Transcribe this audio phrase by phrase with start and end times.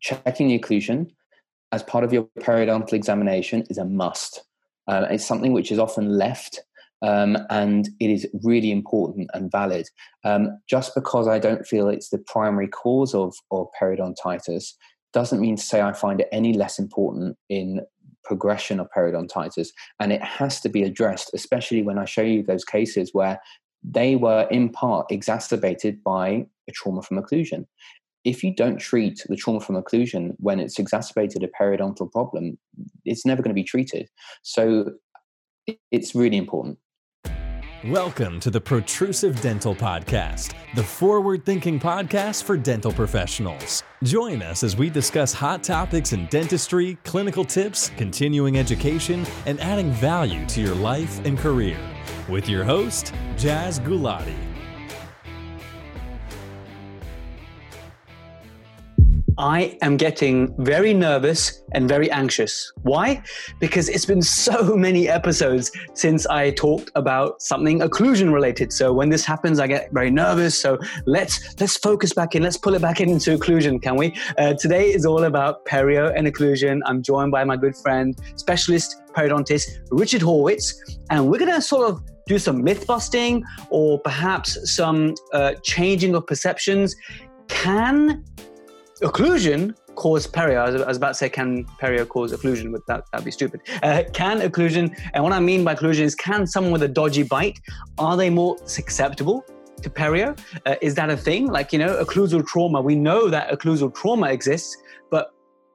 [0.00, 1.10] checking the occlusion
[1.72, 4.42] as part of your periodontal examination is a must.
[4.86, 6.60] Uh, it's something which is often left
[7.02, 9.86] um, and it is really important and valid.
[10.24, 14.72] Um, just because I don't feel it's the primary cause of, of periodontitis
[15.12, 17.80] doesn't mean to say I find it any less important in
[18.24, 19.68] progression of periodontitis.
[20.00, 23.40] And it has to be addressed, especially when I show you those cases where
[23.82, 27.66] they were in part exacerbated by a trauma from occlusion.
[28.24, 32.58] If you don't treat the trauma from occlusion when it's exacerbated a periodontal problem,
[33.04, 34.08] it's never going to be treated.
[34.42, 34.92] So
[35.92, 36.78] it's really important.
[37.84, 43.84] Welcome to the Protrusive Dental Podcast, the forward thinking podcast for dental professionals.
[44.02, 49.92] Join us as we discuss hot topics in dentistry, clinical tips, continuing education, and adding
[49.92, 51.78] value to your life and career.
[52.28, 54.47] With your host, Jaz Gulati.
[59.38, 62.72] I am getting very nervous and very anxious.
[62.82, 63.22] Why?
[63.60, 68.72] Because it's been so many episodes since I talked about something occlusion related.
[68.72, 70.60] So when this happens, I get very nervous.
[70.60, 72.42] So let's let's focus back in.
[72.42, 74.12] Let's pull it back into occlusion, can we?
[74.36, 76.80] Uh, today is all about perio and occlusion.
[76.84, 80.74] I'm joined by my good friend, specialist periodontist Richard Horwitz,
[81.10, 86.26] and we're gonna sort of do some myth busting or perhaps some uh, changing of
[86.26, 86.96] perceptions.
[87.46, 88.24] Can
[89.00, 90.60] occlusion cause perio?
[90.60, 93.60] I was, about to say, can perio cause occlusion, but that, that'd be stupid.
[93.82, 97.22] Uh, can occlusion, and what I mean by occlusion is can someone with a dodgy
[97.22, 97.60] bite,
[97.98, 99.44] are they more susceptible
[99.82, 100.38] to perio?
[100.66, 101.46] Uh, is that a thing?
[101.46, 104.76] Like, you know, occlusal trauma, we know that occlusal trauma exists,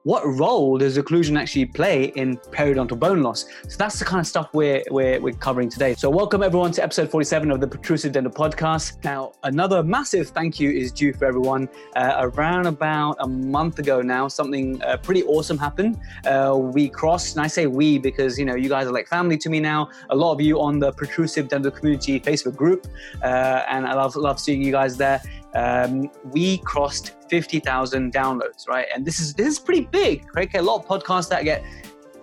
[0.04, 3.46] what role does occlusion actually play in periodontal bone loss?
[3.68, 5.94] So that's the kind of stuff we're, we're, we're covering today.
[5.94, 9.02] So welcome everyone to episode 47 of the Protrusive Dental Podcast.
[9.02, 11.70] Now, another massive thank you is due for everyone.
[11.96, 15.98] Uh, around about a month ago now, something uh, pretty awesome happened.
[16.26, 19.38] Uh, we crossed, and I say we because, you know, you guys are like family
[19.38, 19.88] to me now.
[20.10, 22.86] A lot of you on the Protrusive Dental Community Facebook group.
[23.22, 25.22] Uh, and I love, love seeing you guys there
[25.54, 28.86] um, we crossed 50,000 downloads, right?
[28.94, 30.52] And this is this is pretty big, right?
[30.54, 31.64] A lot of podcasts that get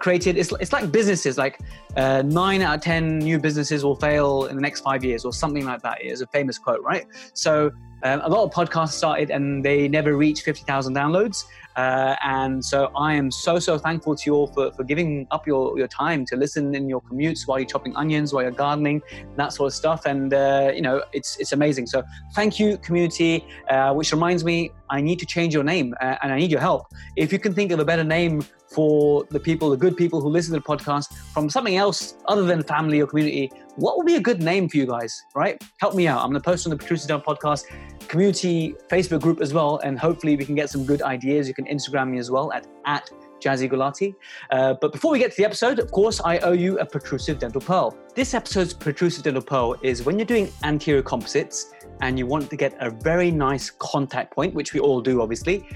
[0.02, 0.38] created.
[0.38, 1.60] It's, it's like businesses, like
[1.96, 5.32] uh, nine out of 10 new businesses will fail in the next five years or
[5.32, 7.06] something like that is a famous quote, right?
[7.34, 7.72] So
[8.04, 11.46] um, a lot of podcasts started and they never reached 50,000 downloads.
[11.76, 15.48] Uh, and so I am so, so thankful to you all for, for giving up
[15.48, 19.02] your, your time to listen in your commutes while you're chopping onions, while you're gardening,
[19.38, 20.06] that sort of stuff.
[20.06, 21.88] And, uh, you know, it's, it's amazing.
[21.88, 22.04] So
[22.36, 26.32] thank you, community, uh, which reminds me, I need to change your name uh, and
[26.32, 26.88] I need your help.
[27.16, 30.30] If you can think of a better name for the people, the good people who
[30.30, 34.16] listen to the podcast from something else other than family or community, what would be
[34.16, 35.62] a good name for you guys, right?
[35.80, 36.22] Help me out.
[36.22, 37.66] I'm going to post on the Protrusive Dental Podcast
[38.08, 41.48] community Facebook group as well, and hopefully we can get some good ideas.
[41.48, 43.10] You can Instagram me as well at, at
[43.42, 44.14] Jazzy Gulati.
[44.52, 47.40] Uh, but before we get to the episode, of course, I owe you a protrusive
[47.40, 47.98] dental pearl.
[48.16, 52.56] This episode's protrusive dental pearl is when you're doing anterior composites and you want to
[52.56, 55.68] get a very nice contact point, which we all do, obviously.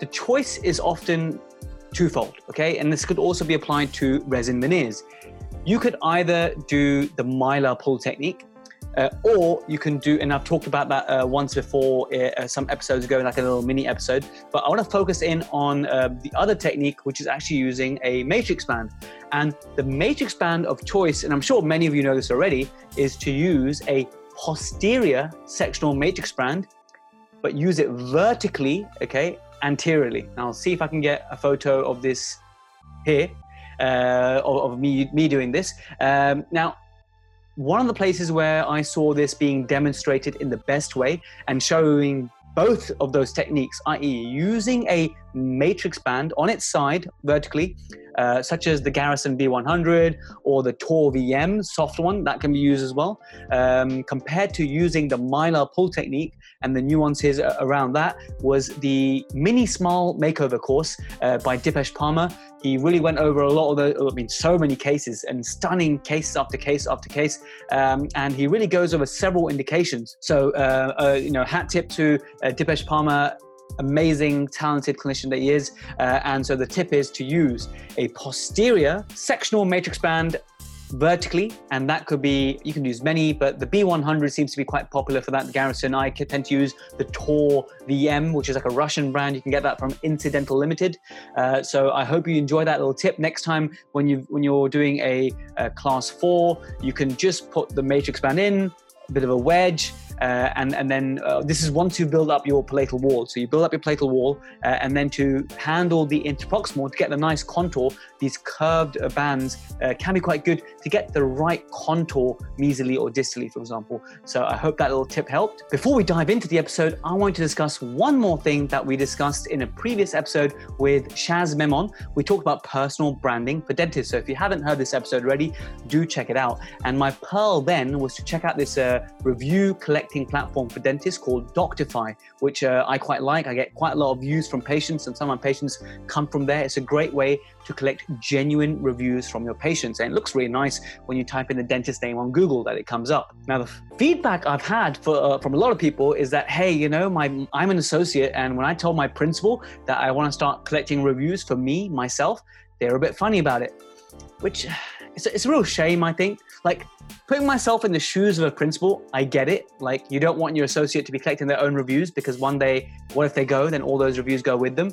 [0.00, 1.40] The choice is often
[1.92, 2.78] twofold, okay?
[2.78, 5.04] And this could also be applied to resin veneers.
[5.64, 8.44] You could either do the mylar pull technique,
[8.96, 12.46] uh, or you can do, and I've talked about that uh, once before, uh, uh
[12.46, 14.26] some episodes ago, like a little mini episode.
[14.50, 17.98] But I want to focus in on uh, the other technique, which is actually using
[18.02, 18.90] a matrix band.
[19.32, 22.68] And the matrix band of choice, and I'm sure many of you know this already,
[22.96, 26.66] is to use a posterior sectional matrix band,
[27.40, 30.28] but use it vertically, okay, anteriorly.
[30.36, 32.38] Now, I'll see if I can get a photo of this
[33.04, 33.30] here.
[33.80, 35.74] Uh, of, of, me me doing this.
[35.98, 36.76] Um, now,
[37.56, 41.60] one of the places where I saw this being demonstrated in the best way and
[41.60, 47.76] showing both of those techniques, i.e., using a matrix band on its side vertically,
[48.18, 52.58] uh, such as the Garrison B100 or the Tor VM soft one, that can be
[52.58, 53.20] used as well,
[53.50, 59.24] um, compared to using the Mylar pull technique and the nuances around that was the
[59.34, 62.34] mini smile makeover course uh, by Dipesh Parmar.
[62.62, 65.98] He really went over a lot of the, I mean, so many cases and stunning
[66.00, 67.40] cases after case after case.
[67.72, 70.16] Um, and he really goes over several indications.
[70.20, 73.36] So, uh, uh, you know, hat tip to uh, Dipesh Parmar
[73.82, 75.72] amazing, talented clinician that he is.
[75.98, 77.68] Uh, and so the tip is to use
[77.98, 80.36] a posterior sectional matrix band
[80.92, 84.64] vertically, and that could be, you can use many, but the B100 seems to be
[84.64, 85.50] quite popular for that.
[85.52, 89.34] Garrison, I tend to use the Tor VM, which is like a Russian brand.
[89.34, 90.98] You can get that from Incidental Limited.
[91.36, 93.18] Uh, so I hope you enjoy that little tip.
[93.18, 97.70] Next time when, you when you're doing a, a class four, you can just put
[97.70, 98.70] the matrix band in,
[99.08, 99.92] a bit of a wedge,
[100.22, 103.26] uh, and and then uh, this is once you build up your palatal wall.
[103.26, 106.96] So you build up your palatal wall, uh, and then to handle the interproximal to
[106.96, 107.90] get the nice contour,
[108.20, 113.10] these curved bands uh, can be quite good to get the right contour mesially or
[113.10, 114.00] distally, for example.
[114.24, 115.64] So I hope that little tip helped.
[115.70, 118.96] Before we dive into the episode, I want to discuss one more thing that we
[118.96, 121.90] discussed in a previous episode with Shaz Memon.
[122.14, 124.12] We talked about personal branding for dentists.
[124.12, 125.52] So if you haven't heard this episode already,
[125.88, 126.60] do check it out.
[126.84, 129.74] And my pearl then was to check out this uh, review
[130.12, 133.46] collecting platform for dentists called Doctify, which uh, I quite like.
[133.46, 136.26] I get quite a lot of views from patients, and some of my patients come
[136.26, 136.62] from there.
[136.62, 140.00] It's a great way to collect genuine reviews from your patients.
[140.00, 142.76] And it looks really nice when you type in the dentist name on Google that
[142.76, 143.34] it comes up.
[143.46, 146.70] Now, the feedback I've had for, uh, from a lot of people is that, hey,
[146.70, 150.28] you know, my, I'm an associate, and when I told my principal that I want
[150.28, 152.40] to start collecting reviews for me, myself,
[152.78, 153.72] they're a bit funny about it,
[154.40, 154.66] which
[155.14, 156.40] it's a, it's a real shame, I think.
[156.64, 156.86] Like,
[157.26, 159.70] putting myself in the shoes of a principal, I get it.
[159.80, 162.90] Like, you don't want your associate to be collecting their own reviews because one day,
[163.14, 164.92] what if they go, then all those reviews go with them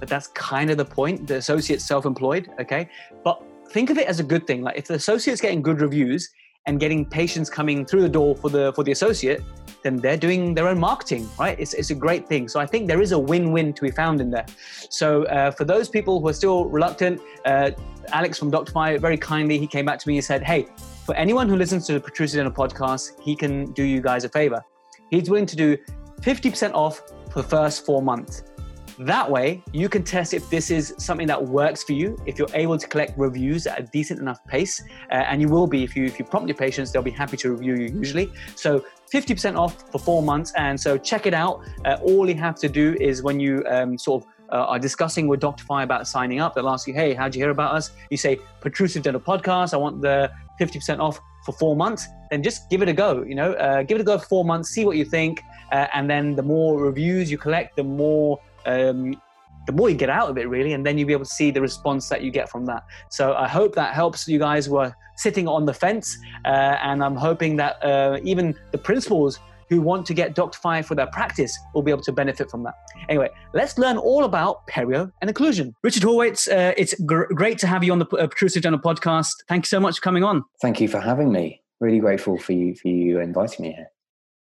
[0.00, 1.28] but that's kind of the point.
[1.28, 2.88] The associate's self-employed, okay?
[3.22, 4.62] But think of it as a good thing.
[4.62, 6.28] Like if the associate's getting good reviews
[6.66, 9.42] and getting patients coming through the door for the for the associate,
[9.82, 11.58] then they're doing their own marketing, right?
[11.58, 12.48] It's, it's a great thing.
[12.48, 14.46] So I think there is a win-win to be found in there.
[14.88, 17.72] So uh, for those people who are still reluctant, uh,
[18.12, 20.68] Alex from Doctor Doctify very kindly he came back to me and said, "Hey,
[21.04, 24.62] for anyone who listens to the Protrusive podcast, he can do you guys a favor.
[25.10, 25.76] He's willing to do
[26.22, 27.00] 50% off
[27.32, 28.44] for the first four months.
[28.98, 32.18] That way, you can test if this is something that works for you.
[32.26, 35.66] If you're able to collect reviews at a decent enough pace, uh, and you will
[35.66, 38.30] be if you if you prompt your patients, they'll be happy to review you usually.
[38.56, 41.64] So 50% off for four months, and so check it out.
[41.84, 45.26] Uh, all you have to do is when you um, sort of uh, are discussing
[45.28, 48.16] with Doctify about signing up, they'll ask you, "Hey, how'd you hear about us?" You
[48.16, 49.74] say, "Protrusive Dental Podcast.
[49.74, 50.30] I want the
[50.60, 53.22] 50% off for four months." Then just give it a go.
[53.22, 54.70] You know, uh, give it a go for four months.
[54.70, 55.40] See what you think,
[55.72, 59.20] uh, and then the more reviews you collect, the more um,
[59.66, 61.50] the more you get out of it, really, and then you'll be able to see
[61.50, 62.84] the response that you get from that.
[63.10, 67.04] So I hope that helps you guys who are sitting on the fence, uh, and
[67.04, 71.56] I'm hoping that uh, even the principals who want to get Doctify for their practice
[71.74, 72.74] will be able to benefit from that.
[73.08, 75.72] Anyway, let's learn all about perio and occlusion.
[75.84, 79.32] Richard Horwitz, uh, it's gr- great to have you on the uh, Protrusive Dental podcast.
[79.48, 80.42] Thank you so much for coming on.
[80.60, 81.62] Thank you for having me.
[81.78, 83.86] Really grateful for you for you inviting me here.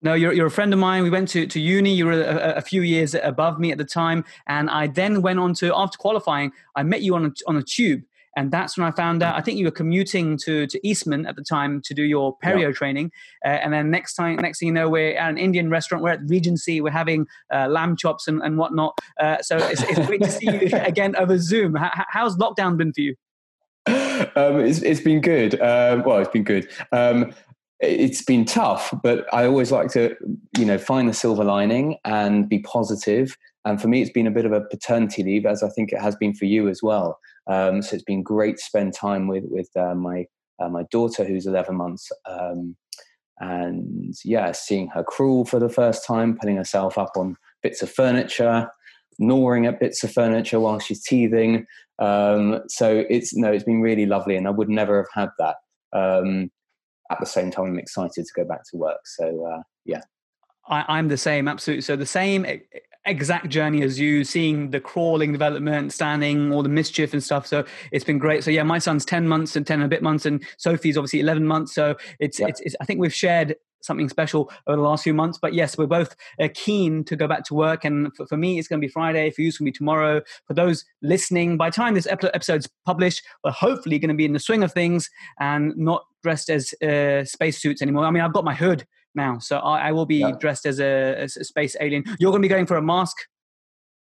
[0.03, 1.03] No, you're, you're a friend of mine.
[1.03, 1.95] We went to, to uni.
[1.95, 4.25] You were a, a, few years above me at the time.
[4.47, 7.63] And I then went on to, after qualifying, I met you on a, on a
[7.63, 8.03] tube.
[8.37, 11.37] And that's when I found out, I think you were commuting to, to Eastman at
[11.37, 12.73] the time to do your perio yeah.
[12.73, 13.11] training.
[13.45, 16.05] Uh, and then next time, next thing you know, we're at an Indian restaurant.
[16.05, 16.81] We're at Regency.
[16.81, 18.99] We're having uh, lamb chops and, and whatnot.
[19.19, 21.75] Uh, so it's, it's great to see you again over Zoom.
[21.75, 23.17] How, how's lockdown been for you?
[24.37, 25.61] Um, it's, it's been good.
[25.61, 26.69] Um, well, it's been good.
[26.93, 27.33] Um,
[27.81, 30.15] it's been tough, but I always like to,
[30.59, 33.37] you know, find the silver lining and be positive.
[33.65, 36.01] And for me, it's been a bit of a paternity leave, as I think it
[36.01, 37.19] has been for you as well.
[37.47, 40.27] Um, so it's been great to spend time with with uh, my
[40.61, 42.77] uh, my daughter, who's 11 months, um,
[43.39, 47.91] and yeah, seeing her crawl for the first time, putting herself up on bits of
[47.91, 48.69] furniture,
[49.19, 51.67] gnawing at bits of furniture while she's teething.
[51.99, 55.57] Um, so it's no, it's been really lovely, and I would never have had that.
[55.93, 56.51] Um,
[57.11, 59.01] at the same time, I'm excited to go back to work.
[59.05, 60.01] So uh, yeah,
[60.69, 61.83] I, am the same, absolutely.
[61.83, 62.47] So the same
[63.07, 67.47] exact journey as you, seeing the crawling development, standing, all the mischief and stuff.
[67.47, 68.45] So it's been great.
[68.45, 71.21] So yeah, my son's ten months and ten and a bit months, and Sophie's obviously
[71.21, 71.75] eleven months.
[71.75, 75.39] So it's, it's, it's I think we've shared something special over the last few months.
[75.41, 77.85] But yes, we're both uh, keen to go back to work.
[77.85, 79.31] And for, for me, it's going to be Friday.
[79.31, 80.21] For you, it's going to be tomorrow.
[80.47, 84.35] For those listening, by the time this episode's published, we're hopefully going to be in
[84.35, 88.05] the swing of things and not dressed as uh, spacesuits anymore.
[88.05, 90.33] I mean, I've got my hood now, so I, I will be yeah.
[90.33, 92.05] dressed as a, as a space alien.
[92.19, 93.17] You're going to be going for a mask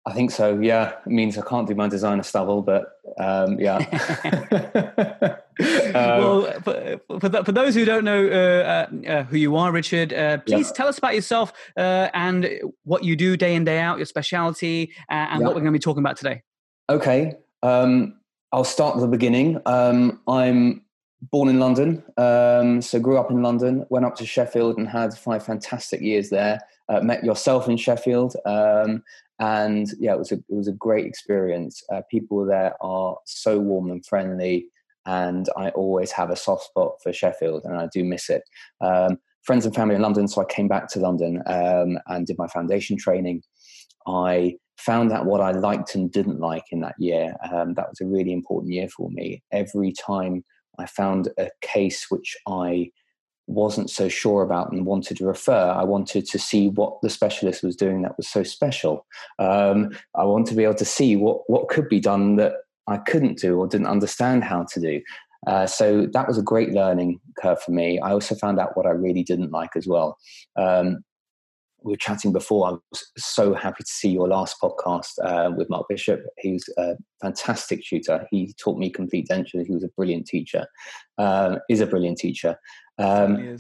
[0.08, 0.58] I think so.
[0.58, 3.76] Yeah, it means I can't do my designer stubble, but um, yeah.
[5.60, 9.58] um, well, for, for, the, for, those who don't know uh, uh, uh who you
[9.58, 10.74] are, Richard, uh, please yeah.
[10.74, 12.50] tell us about yourself uh, and
[12.86, 15.46] what you do day in day out, your specialty, uh, and yeah.
[15.46, 16.42] what we're going to be talking about today.
[16.90, 18.18] Okay, um,
[18.54, 19.60] I'll start at the beginning.
[19.66, 20.84] Um, I'm
[21.32, 23.86] born in London, um, so grew up in London.
[23.90, 26.60] Went up to Sheffield and had five fantastic years there.
[27.02, 29.04] met yourself in Sheffield um,
[29.40, 31.84] and yeah, it was a it was a great experience.
[31.92, 34.68] Uh, people there are so warm and friendly,
[35.06, 38.44] and I always have a soft spot for Sheffield, and I do miss it.
[38.82, 42.38] Um, friends and family in London, so I came back to London um, and did
[42.38, 43.44] my foundation training.
[44.08, 47.36] I found out what I liked and didn't like in that year.
[47.52, 49.44] Um, that was a really important year for me.
[49.52, 50.44] Every time
[50.78, 52.92] I found a case which I
[53.48, 55.70] wasn't so sure about and wanted to refer.
[55.70, 59.06] I wanted to see what the specialist was doing that was so special.
[59.40, 62.54] Um, I wanted to be able to see what what could be done that
[62.88, 65.02] I couldn't do or didn't understand how to do.
[65.46, 68.00] Uh, so that was a great learning curve for me.
[68.00, 70.18] I also found out what I really didn't like as well.
[70.58, 71.04] Um,
[71.84, 72.68] we were chatting before.
[72.68, 76.22] I was so happy to see your last podcast uh, with Mark Bishop.
[76.38, 78.28] He was a fantastic tutor.
[78.32, 79.66] He taught me complete denture.
[79.66, 80.66] He was a brilliant teacher.
[81.18, 82.60] Um, is a brilliant teacher.
[82.98, 83.58] Um,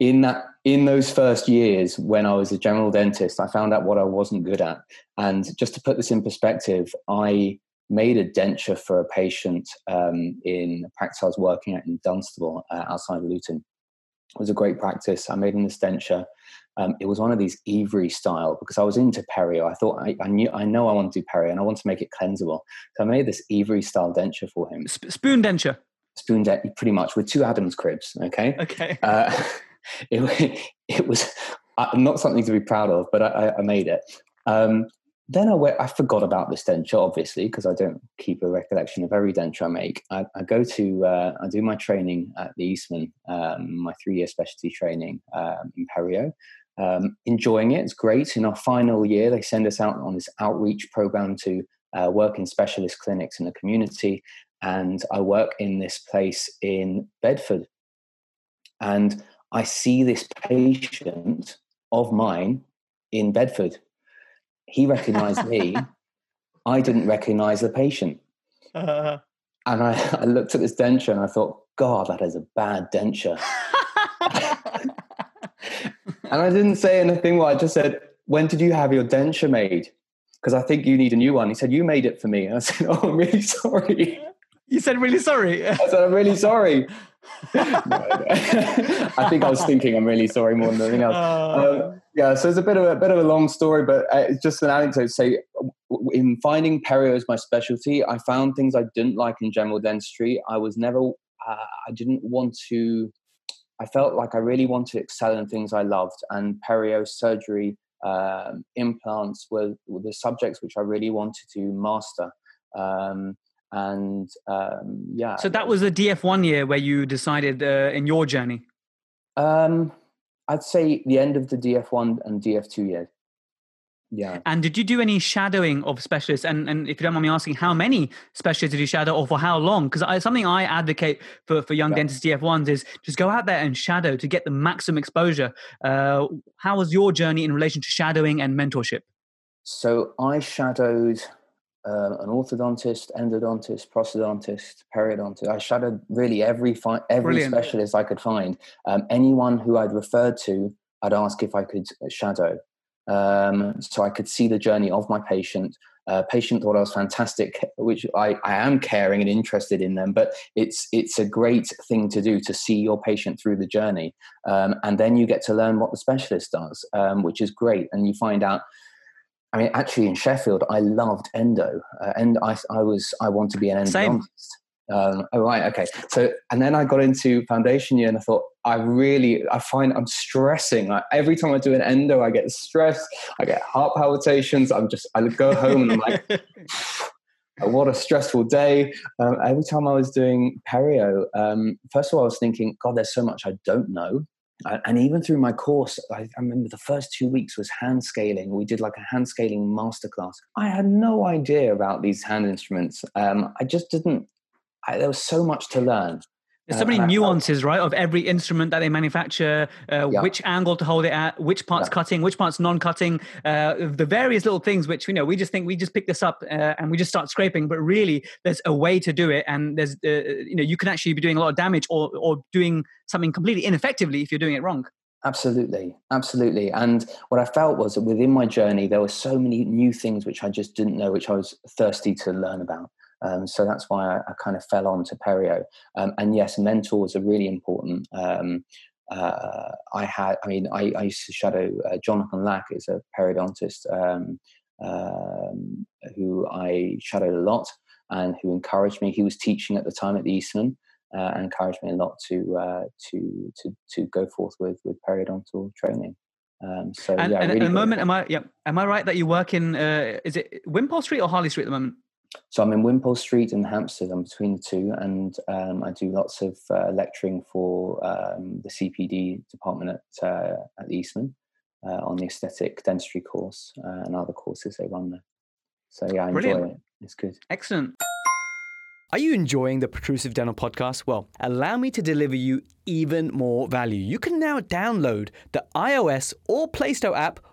[0.00, 3.84] in that, in those first years when I was a general dentist, I found out
[3.84, 4.78] what I wasn't good at.
[5.16, 7.58] And just to put this in perspective, I
[7.90, 11.98] made a denture for a patient um, in a practice I was working at in
[12.04, 13.64] Dunstable uh, outside of Luton.
[14.38, 15.28] Was a great practice.
[15.30, 16.24] I made an denture.
[16.76, 19.68] Um, it was one of these Every style because I was into perio.
[19.68, 21.76] I thought I, I, knew I know I want to do perio and I want
[21.78, 22.60] to make it cleansable.
[22.96, 24.86] So I made this Every style denture for him.
[24.86, 25.76] Sp- spoon denture.
[26.16, 28.16] Spoon denture, pretty much with two Adams cribs.
[28.22, 28.54] Okay.
[28.60, 28.96] Okay.
[29.02, 29.42] Uh,
[30.10, 31.28] it, it was
[31.78, 34.00] uh, not something to be proud of, but I, I made it.
[34.46, 34.86] Um,
[35.30, 39.04] then I, went, I forgot about this denture, obviously, because I don't keep a recollection
[39.04, 40.02] of every denture I make.
[40.10, 44.16] I, I go to, uh, I do my training at the Eastman, um, my three
[44.16, 46.32] year specialty training um, in Perio.
[46.78, 48.36] Um, enjoying it, it's great.
[48.36, 52.38] In our final year, they send us out on this outreach program to uh, work
[52.38, 54.22] in specialist clinics in the community.
[54.62, 57.66] And I work in this place in Bedford.
[58.80, 61.58] And I see this patient
[61.92, 62.62] of mine
[63.12, 63.78] in Bedford
[64.68, 65.76] he recognized me.
[66.66, 68.20] I didn't recognize the patient.
[68.74, 69.18] Uh,
[69.66, 72.88] and I, I looked at this denture and I thought, God, that is a bad
[72.92, 73.40] denture.
[76.30, 77.38] and I didn't say anything.
[77.38, 79.90] Well, I just said, When did you have your denture made?
[80.40, 81.48] Because I think you need a new one.
[81.48, 82.46] He said, You made it for me.
[82.46, 84.20] And I said, Oh, I'm really sorry.
[84.66, 85.66] You said, Really sorry.
[85.66, 86.86] I said, I'm really sorry.
[87.54, 91.14] I think I was thinking I'm really sorry more than anything else.
[91.14, 94.06] Uh, um, yeah, so it's a bit of a bit of a long story, but
[94.12, 95.10] uh, it's just an anecdote.
[95.10, 95.38] Say,
[96.12, 100.42] in finding perio as my specialty, I found things I didn't like in general dentistry.
[100.48, 103.12] I was never, uh, I didn't want to.
[103.80, 107.76] I felt like I really wanted to excel in things I loved, and perio surgery,
[108.04, 112.30] um, implants were, were, the subjects which I really wanted to master.
[112.76, 113.36] Um,
[113.72, 115.36] and um, yeah.
[115.36, 118.62] So that was the DF1 year where you decided uh, in your journey.
[119.36, 119.92] Um,
[120.48, 123.08] I'd say the end of the DF1 and DF2 years.
[124.10, 124.38] Yeah.
[124.46, 126.46] And did you do any shadowing of specialists?
[126.46, 129.26] And, and if you don't mind me asking, how many specialists did you shadow or
[129.26, 129.88] for how long?
[129.88, 131.96] Because something I advocate for, for young yeah.
[131.96, 135.52] dentists DF1s is just go out there and shadow to get the maximum exposure.
[135.84, 139.00] Uh, how was your journey in relation to shadowing and mentorship?
[139.64, 141.22] So I shadowed
[141.84, 145.48] um, an orthodontist, endodontist, prosthodontist, periodontist.
[145.48, 147.54] I shadowed really every fi- every Brilliant.
[147.54, 148.56] specialist I could find.
[148.86, 152.58] Um, anyone who I'd referred to, I'd ask if I could shadow,
[153.06, 155.76] um, so I could see the journey of my patient.
[156.06, 160.12] Uh, patient thought I was fantastic, which I, I am caring and interested in them.
[160.12, 164.14] But it's it's a great thing to do to see your patient through the journey,
[164.48, 167.88] um, and then you get to learn what the specialist does, um, which is great.
[167.92, 168.62] And you find out
[169.52, 173.50] I mean, actually, in Sheffield, I loved endo, uh, and I, I was I want
[173.52, 174.48] to be an endodontist.
[174.90, 175.86] Um, oh right, okay.
[176.08, 179.92] So and then I got into foundation year, and I thought I really I find
[179.94, 180.88] I'm stressing.
[180.88, 183.06] Like, every time I do an endo, I get stressed.
[183.40, 184.70] I get heart palpitations.
[184.70, 186.42] I'm just I go home and I'm like.
[187.60, 188.92] what a stressful day.
[189.18, 192.96] Um, every time I was doing perio, um, first of all, I was thinking, God,
[192.96, 194.24] there's so much I don't know
[194.84, 198.50] and even through my course, I, I, remember the first two weeks was hand scaling.
[198.50, 200.34] We did like a hand scaling masterclass.
[200.56, 203.04] I had no idea about these hand instruments.
[203.14, 204.26] Um, I just didn't.
[204.86, 206.20] I, there was so much to learn.
[206.68, 210.20] There's so many nuances, right, of every instrument that they manufacture, uh, yeah.
[210.20, 211.94] which angle to hold it at, which part's yeah.
[211.94, 215.66] cutting, which part's non-cutting, uh, the various little things which you know we just think
[215.66, 218.72] we just pick this up uh, and we just start scraping, but really there's a
[218.72, 221.40] way to do it, and there's uh, you know you can actually be doing a
[221.40, 224.86] lot of damage or or doing something completely ineffectively if you're doing it wrong.
[225.24, 226.70] Absolutely, absolutely.
[226.70, 230.24] And what I felt was that within my journey, there were so many new things
[230.24, 232.90] which I just didn't know, which I was thirsty to learn about.
[233.22, 235.64] Um, so that's why I, I, kind of fell on to Perio.
[235.96, 238.06] Um, and yes, mentors are really important.
[238.12, 238.64] Um,
[239.10, 243.00] uh, I had, I mean, I, I used to shadow uh, Jonathan Lack, is a
[243.18, 244.38] periodontist um,
[244.84, 247.66] um, who I shadowed a lot
[248.10, 249.10] and who encouraged me.
[249.10, 250.76] He was teaching at the time at the Eastman.
[251.16, 254.94] Uh, and encouraged me a lot to uh, to to to go forth with with
[255.08, 256.14] periodontal training.
[256.62, 259.06] Um, so and, yeah, and really at the moment, am I yeah, am I right
[259.06, 261.94] that you work in uh, is it Wimpole Street or Harley Street at the moment?
[262.50, 264.10] So I'm in Wimpole Street in Hampstead.
[264.10, 268.70] I'm between the two, and um, I do lots of uh, lecturing for um, the
[268.70, 271.34] CPD department at uh, at Eastman
[271.86, 275.24] uh, on the aesthetic dentistry course uh, and other courses they run there.
[275.90, 276.60] So yeah, I Brilliant.
[276.60, 276.80] enjoy it.
[277.00, 277.36] It's good.
[277.50, 277.94] Excellent.
[279.10, 281.04] Are you enjoying the Protrusive Dental podcast?
[281.06, 284.00] Well, allow me to deliver you even more value.
[284.00, 287.40] You can now download the iOS or Play Store app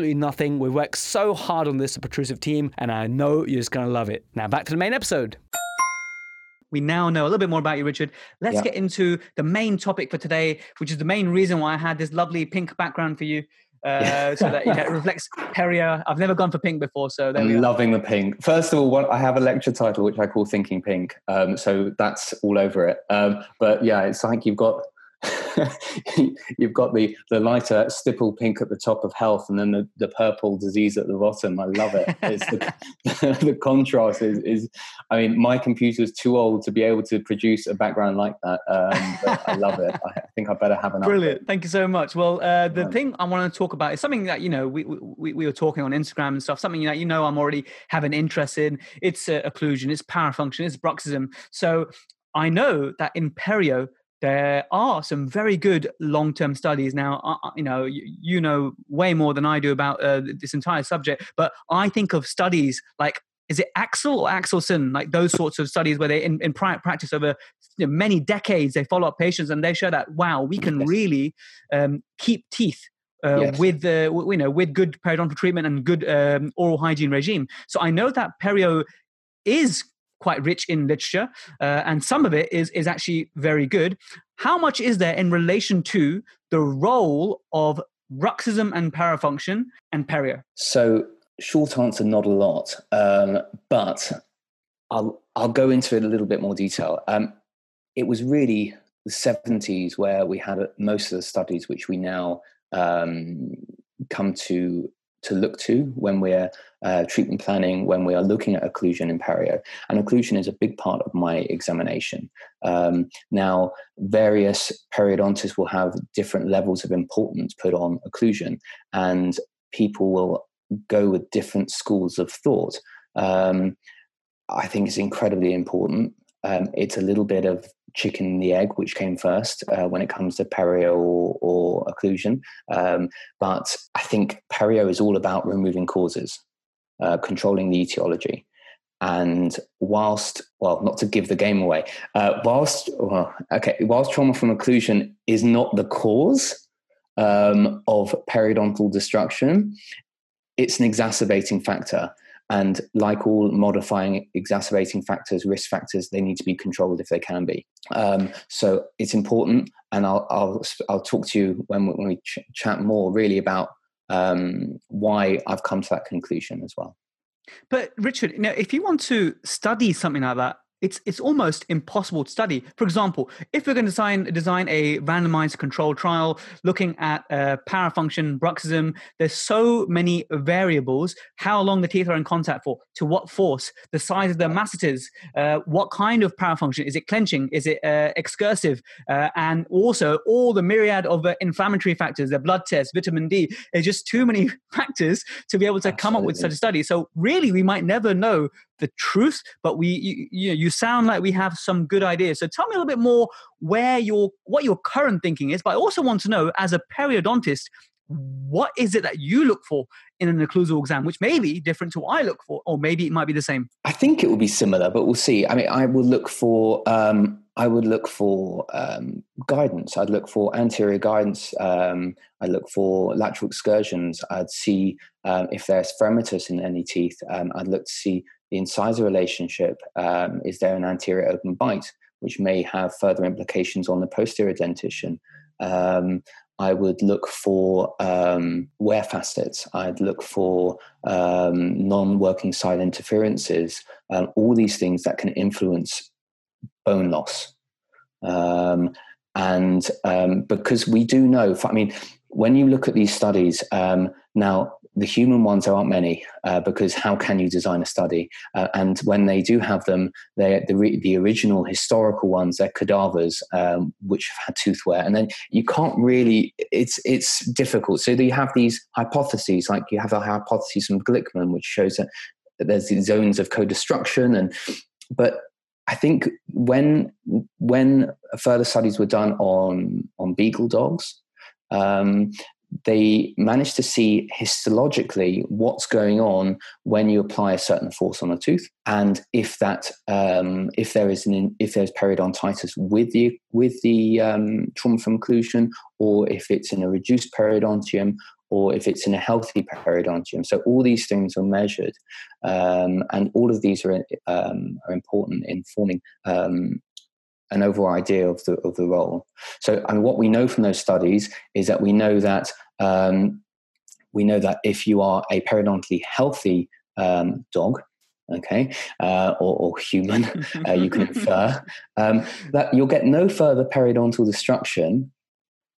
[0.00, 0.58] absolutely nothing.
[0.58, 3.84] We worked so hard on this, the Protrusive team, and I know you're just going
[3.86, 4.24] to love it.
[4.34, 5.36] Now back to the main episode.
[6.70, 8.10] We now know a little bit more about you, Richard.
[8.40, 8.62] Let's Yeah.
[8.62, 11.98] get into the main topic for today, which is the main reason why I had
[11.98, 13.42] this lovely pink background for you.
[13.84, 16.02] Uh, so that you know, it reflects perio.
[16.06, 17.58] I've never gone for pink before, so there I'm go.
[17.58, 18.42] loving the pink.
[18.42, 21.56] First of all, what, I have a lecture title which I call Thinking Pink, um,
[21.58, 22.98] so that's all over it.
[23.10, 24.82] Um, but yeah, it's like you've got
[26.58, 29.88] you've got the the lighter stipple pink at the top of health, and then the,
[29.98, 31.60] the purple disease at the bottom.
[31.60, 32.16] I love it.
[32.22, 32.74] It's the,
[33.44, 34.68] the contrast is, is.
[35.10, 38.34] I mean, my computer is too old to be able to produce a background like
[38.42, 38.60] that.
[38.68, 39.94] Um, but I love it.
[40.04, 41.46] I think I better have an Brilliant.
[41.46, 42.14] Thank you so much.
[42.14, 44.84] Well, uh, the thing I want to talk about is something that, you know, we,
[44.84, 48.04] we, we were talking on Instagram and stuff, something that, you know, I'm already have
[48.04, 48.78] an interest in.
[49.02, 51.32] It's uh, occlusion, it's parafunction, it's bruxism.
[51.50, 51.90] So
[52.34, 53.88] I know that in perio,
[54.20, 58.72] there are some very good long-term studies now uh, uh, you know you, you know
[58.88, 62.82] way more than i do about uh, this entire subject but i think of studies
[62.98, 66.52] like is it axel or Axelsson like those sorts of studies where they in, in
[66.52, 67.34] practice over
[67.76, 70.78] you know, many decades they follow up patients and they show that wow we can
[70.78, 70.88] Yes.
[70.88, 71.34] really
[71.72, 72.80] um, keep teeth
[73.24, 73.58] uh, Yes.
[73.58, 77.46] with the w- you know with good periodontal treatment and good um, oral hygiene regime
[77.68, 78.84] so i know that perio
[79.44, 79.84] is
[80.20, 81.28] quite rich in literature
[81.60, 83.96] uh, and some of it is is actually very good
[84.36, 87.80] how much is there in relation to the role of
[88.10, 91.06] bruxism and parafunction and perio So,
[91.40, 92.74] short answer, not a lot.
[92.92, 94.12] Um, but
[94.90, 97.00] I'll I'll go into it a little bit more detail.
[97.06, 97.32] Um,
[97.96, 102.42] it was really the seventies where we had most of the studies which we now
[102.72, 103.54] um,
[104.10, 104.90] come to
[105.22, 106.50] to look to when we're
[106.82, 109.60] uh, treatment planning, when we are looking at occlusion in perio.
[109.88, 112.30] And occlusion is a big part of my examination.
[112.62, 118.58] Um, now, various periodontists will have different levels of importance put on occlusion,
[118.92, 119.36] and
[119.72, 120.46] people will
[120.88, 122.78] go with different schools of thought.
[123.16, 123.76] Um,
[124.48, 126.14] I think it's incredibly important.
[126.44, 130.02] Um, it's a little bit of chicken and the egg, which came first uh, when
[130.02, 132.40] it comes to perio or, or occlusion.
[132.72, 136.38] Um, but I think perio is all about removing causes,
[137.02, 138.46] uh, controlling the etiology.
[139.00, 144.34] And whilst, well, not to give the game away, uh, whilst, well, okay, whilst trauma
[144.34, 146.68] from occlusion is not the cause
[147.16, 149.74] um, of periodontal destruction,
[150.58, 152.14] it's an exacerbating factor.
[152.50, 157.20] And like all modifying exacerbating factors, risk factors, they need to be controlled if they
[157.20, 157.64] can be.
[157.94, 162.16] Um, so it's important, and I'll I'll I'll talk to you when we, when we
[162.24, 163.68] ch- chat more really about
[164.08, 166.96] um, why I've come to that conclusion as well.
[167.68, 171.64] But Richard, you know, if you want to study something like that, it's it's almost
[171.68, 172.64] impossible to study.
[172.76, 177.56] For example, if we're going to design design a randomized control trial looking at uh,
[177.68, 181.14] parafunction, bruxism, there's so many variables.
[181.36, 184.48] How long the teeth are in contact for, to what force, the size of the
[184.48, 189.66] masseters, uh, what kind of parafunction is it clenching, is it uh, excursive, uh, and
[189.70, 193.50] also all the myriad of uh, inflammatory factors, the blood test, vitamin D.
[193.72, 196.82] There's just too many factors to be able to come up with such a study.
[196.82, 198.48] So really, we might never know
[198.80, 202.38] the truth, but we you, you, you sound like we have some good ideas.
[202.38, 203.28] So tell me a little bit more
[203.60, 205.62] where your what your current thinking is.
[205.62, 207.64] But I also want to know, as a periodontist,
[208.08, 209.86] what is it that you look for
[210.18, 213.06] in an occlusal exam, which may be different to what I look for, or maybe
[213.06, 213.68] it might be the same.
[213.84, 215.46] I think it will be similar, but we'll see.
[215.46, 219.96] I mean, I will look for um, I would look for um, guidance.
[219.96, 221.52] I'd look for anterior guidance.
[221.60, 224.22] Um, I'd look for lateral excursions.
[224.30, 227.18] I'd see um, if there's fremitus in any teeth.
[227.28, 229.80] Um, I'd look to see the incisor relationship.
[229.96, 234.54] Um, is there an anterior open bite, which may have further implications on the posterior
[234.54, 235.20] dentition?
[235.60, 236.22] Um,
[236.58, 239.66] I would look for um, wear facets.
[239.72, 243.82] I'd look for um, non-working side interferences.
[244.10, 246.10] Um, all these things that can influence
[246.84, 247.54] bone loss.
[248.22, 248.92] Um,
[249.34, 251.94] and um, because we do know, I mean,
[252.28, 256.94] when you look at these studies um, now, the human ones aren't many uh, because
[256.94, 258.28] how can you design a study?
[258.54, 263.42] Uh, and when they do have them, they the the original historical ones they're cadavers
[263.52, 266.54] um, which have had tooth wear, and then you can't really.
[266.58, 268.00] It's it's difficult.
[268.00, 272.08] So you have these hypotheses, like you have a hypothesis from Glickman, which shows that
[272.58, 274.52] there's these zones of co-destruction, and
[275.10, 275.40] but
[275.86, 277.12] I think when
[277.58, 281.20] when further studies were done on on beagle dogs,
[281.70, 282.32] um,
[282.84, 288.30] they manage to see histologically what's going on when you apply a certain force on
[288.30, 293.38] a tooth, and if that um, if there is an if there's periodontitis with the
[293.52, 298.14] with the um, trauma from occlusion, or if it's in a reduced periodontium,
[298.50, 300.44] or if it's in a healthy periodontium.
[300.44, 301.94] So all these things are measured,
[302.42, 306.80] um, and all of these are um, are important in forming um,
[307.50, 309.26] an overall idea of the of the role.
[309.60, 313.42] So, I mean, what we know from those studies is that we know that um,
[314.12, 317.80] we know that if you are a periodontally healthy um, dog,
[318.32, 320.24] okay, uh, or, or, human,
[320.68, 321.62] uh, you can infer
[321.96, 325.10] um, that you'll get no further periodontal destruction.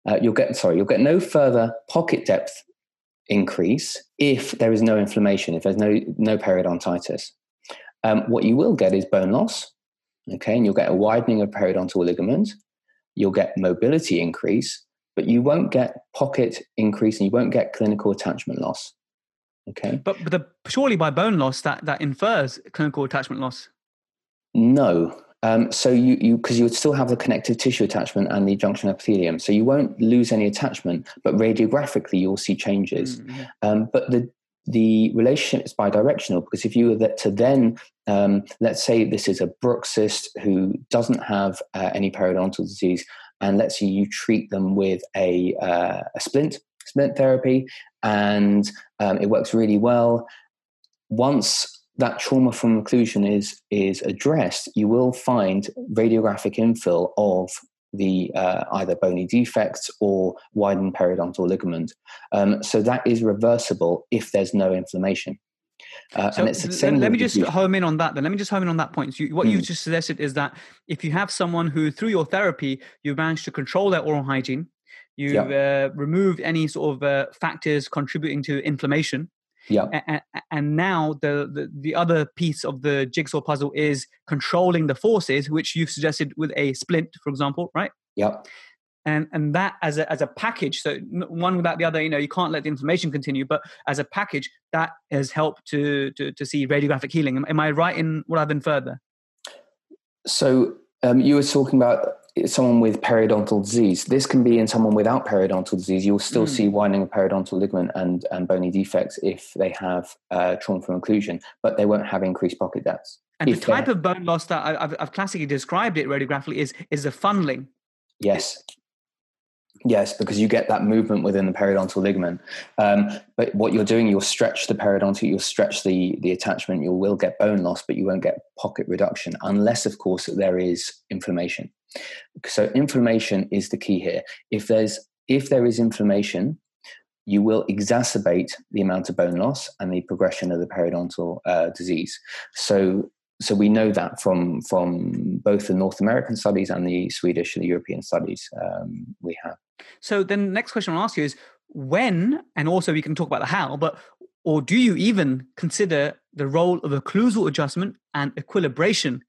[0.08, 2.62] Uh, you'll get sorry, you'll get no further pocket depth
[3.28, 7.30] increase if there is no inflammation, if there's no no periodontitis.
[8.04, 9.70] Um, what you will get is bone loss,
[10.34, 12.50] Okay, and you'll get a widening of periodontal ligament.
[13.14, 14.84] You'll get mobility increase,
[15.16, 18.92] but you won't get pocket increase and you won't get clinical attachment loss.
[19.68, 20.00] Okay.
[20.02, 23.68] But, but the, surely by bone loss, that, that infers clinical attachment loss.
[24.54, 25.20] No.
[25.44, 28.54] Um, so you you because you would still have the connective tissue attachment and the
[28.54, 33.20] junction epithelium, so you won't lose any attachment, but radiographically you'll see changes.
[33.20, 33.42] Mm-hmm.
[33.62, 34.30] Um, but the
[34.66, 39.40] the relationship is bidirectional because if you were to then, um, let's say this is
[39.40, 43.04] a bruxist who doesn't have uh, any periodontal disease,
[43.40, 47.66] and let's say you treat them with a, uh, a splint, splint therapy,
[48.02, 48.70] and
[49.00, 50.26] um, it works really well.
[51.08, 57.50] Once that trauma from occlusion is is addressed, you will find radiographic infill of
[57.92, 61.92] the uh, either bony defects or widened periodontal ligament.
[62.32, 65.38] Um, so that is reversible if there's no inflammation.
[66.14, 68.14] Uh, so let, let me just home in on that.
[68.14, 69.14] Then let me just home in on that point.
[69.14, 69.52] So you, what mm.
[69.52, 69.64] you hmm.
[69.64, 70.54] just suggested is that
[70.88, 74.68] if you have someone who, through your therapy, you've managed to control their oral hygiene,
[75.16, 79.30] you've uh, removed any sort of uh, factors contributing to inflammation,
[79.68, 79.86] yeah.
[80.06, 84.94] And, and now the, the, the other piece of the jigsaw puzzle is controlling the
[84.94, 87.90] forces, which you've suggested with a splint, for example, right?
[88.16, 88.46] Yep.
[89.04, 90.98] And and that as a as a package, so
[91.28, 93.44] one without the other, you know, you can't let the inflammation continue.
[93.44, 97.36] But as a package, that has helped to to, to see radiographic healing.
[97.36, 99.00] Am, am I right in what I've inferred there?
[100.24, 102.16] So um, you were talking about
[102.46, 104.04] someone with periodontal disease.
[104.04, 106.06] This can be in someone without periodontal disease.
[106.06, 106.48] You'll still mm.
[106.48, 111.00] see widening of periodontal ligament and, and bony defects if they have uh, trauma from
[111.00, 113.18] occlusion, but they won't have increased pocket depths.
[113.38, 117.04] And the type of bone loss that I've, I've classically described it radiographically is is
[117.06, 117.66] a funneling.
[118.20, 118.62] Yes.
[119.84, 122.40] Yes, because you get that movement within the periodontal ligament.
[122.78, 126.92] Um, but what you're doing, you'll stretch the periodontal, you'll stretch the, the attachment, you
[126.92, 130.92] will get bone loss, but you won't get pocket reduction unless, of course, there is
[131.10, 131.68] inflammation.
[132.46, 134.22] So inflammation is the key here.
[134.50, 136.58] If there's if there is inflammation,
[137.26, 141.70] you will exacerbate the amount of bone loss and the progression of the periodontal uh,
[141.70, 142.18] disease.
[142.54, 147.56] So so we know that from from both the North American studies and the Swedish
[147.56, 149.56] and the European studies um, we have.
[150.00, 151.36] So then, the next question I'll ask you is
[151.68, 153.98] when, and also we can talk about the how, but
[154.44, 159.22] or do you even consider the role of occlusal adjustment and equilibration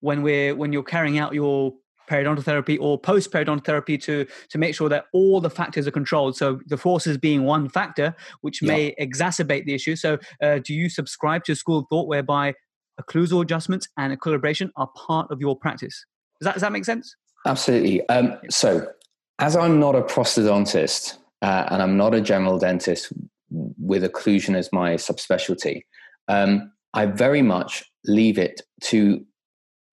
[0.00, 1.74] when we're when you're carrying out your
[2.08, 5.92] periodontal therapy or post periodontal therapy to to make sure that all the factors are
[5.92, 6.36] controlled.
[6.36, 9.96] So the forces being one factor which may exacerbate the issue.
[9.96, 12.54] So uh, do you subscribe to a school of thought whereby
[13.00, 16.04] occlusal adjustments and equilibration are part of your practice?
[16.40, 17.14] Does that does that make sense?
[17.46, 18.06] Absolutely.
[18.08, 18.88] Um, so
[19.38, 23.12] as i'm not a prosthodontist uh, and i'm not a general dentist
[23.50, 25.82] with occlusion as my subspecialty
[26.28, 29.24] um, i very much leave it to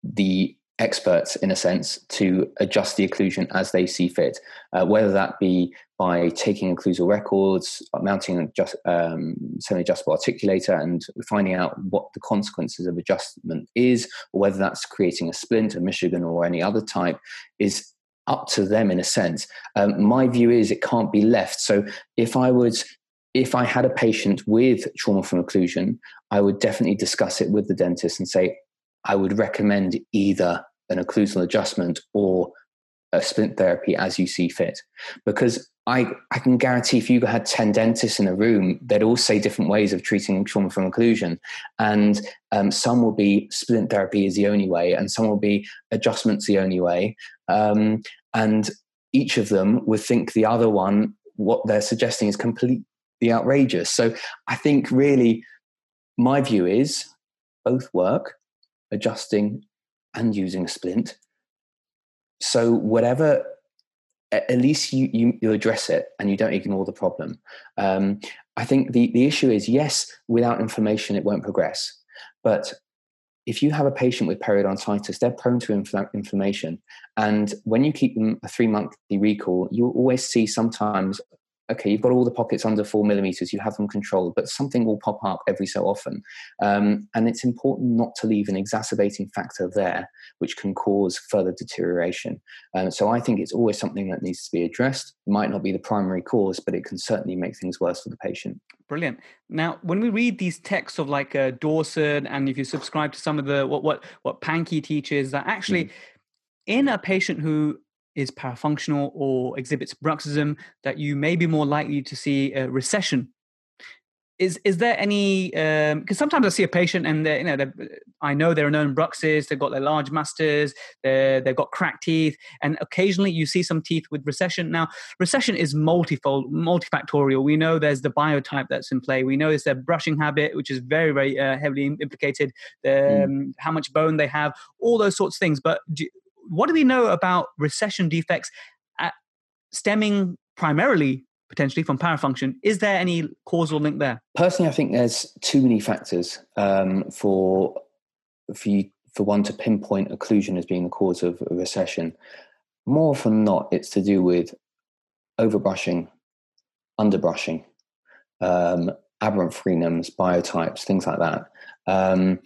[0.04, 4.40] the experts in a sense to adjust the occlusion as they see fit
[4.74, 11.06] uh, whether that be by taking occlusal records mounting a just, um, semi-adjustable articulator and
[11.30, 15.80] finding out what the consequences of adjustment is or whether that's creating a splint a
[15.80, 17.18] michigan or any other type
[17.58, 17.94] is
[18.28, 19.48] up to them in a sense.
[19.76, 21.60] Um, my view is it can't be left.
[21.60, 21.86] So
[22.18, 22.86] if I was
[23.34, 26.00] if I had a patient with trauma from occlusion,
[26.32, 28.58] I would definitely discuss it with the dentist and say,
[29.06, 32.52] I would recommend either an occlusal adjustment or
[33.14, 34.80] a splint therapy as you see fit.
[35.26, 39.18] Because I, I can guarantee if you had 10 dentists in a room, they'd all
[39.18, 41.38] say different ways of treating trauma from occlusion.
[41.78, 42.20] And
[42.52, 46.48] um, some will be splint therapy is the only way, and some will be adjustments
[46.48, 47.16] the only way.
[47.48, 48.02] Um,
[48.34, 48.70] and
[49.14, 52.82] each of them would think the other one, what they're suggesting is complete
[53.22, 53.90] the outrageous.
[53.90, 54.14] So
[54.48, 55.44] I think really
[56.18, 57.06] my view is
[57.64, 58.36] both work,
[58.96, 59.64] adjusting
[60.16, 61.18] and using a splint.
[62.42, 63.46] So whatever,
[64.32, 67.40] at least you, you, you address it and you don't ignore the problem.
[67.78, 68.20] Um,
[68.58, 71.94] I think the, the issue is yes, without inflammation, it won't progress.
[72.44, 72.74] But
[73.46, 76.82] if you have a patient with periodontitis, they're prone to infl- inflammation.
[77.16, 81.22] And when you keep them a three monthly recall, you'll always see sometimes
[81.72, 84.86] okay, you've got all the pockets under four millimeters, you have them controlled, but something
[84.86, 86.22] will pop up every so often.
[86.62, 91.54] Um, and it's important not to leave an exacerbating factor there, which can cause further
[91.58, 92.42] deterioration.
[92.76, 95.16] Um, so I think it's always something that needs to be addressed.
[95.26, 98.10] It might not be the primary cause, but it can certainly make things worse for
[98.10, 98.60] the patient.
[98.88, 99.20] Brilliant.
[99.50, 103.20] Now, when we read these texts of like uh, Dawson, and if you subscribe to
[103.20, 105.92] some of the what what what Pankey teaches, that actually mm.
[106.68, 107.80] in a patient who
[108.16, 113.30] is parafunctional or exhibits bruxism, that you may be more likely to see a recession.
[114.38, 115.50] Is is there any?
[115.52, 117.72] Because um, sometimes I see a patient and you know
[118.22, 119.48] I know there are known bruxes.
[119.48, 120.74] They've got their large masseters.
[121.04, 124.72] They've got cracked teeth, and occasionally you see some teeth with recession.
[124.72, 124.90] Now,
[125.22, 127.44] recession is multifold, multifactorial.
[127.44, 129.24] We know there's the biotype that's in play.
[129.24, 132.52] We know there's their brushing habit, which is very very uh, heavily implicated.
[132.84, 133.24] The, mm.
[133.24, 135.62] um, How much bone they have, all those sorts of things.
[135.62, 136.10] But do,
[136.50, 138.50] what do we know about recession defects
[139.00, 139.14] at,
[139.72, 142.56] stemming primarily potentially from parafunction?
[142.64, 144.22] Is there any causal link there?
[144.36, 147.76] Personally, I think there's too many factors um, for
[148.54, 152.16] for you, for one to pinpoint occlusion as being the cause of a recession.
[152.86, 154.54] More often not, it's to do with
[155.40, 156.08] overbrushing,
[157.00, 157.64] underbrushing,
[158.42, 161.50] um, aberrant frenums, biotypes, things like that.
[161.88, 162.40] Um,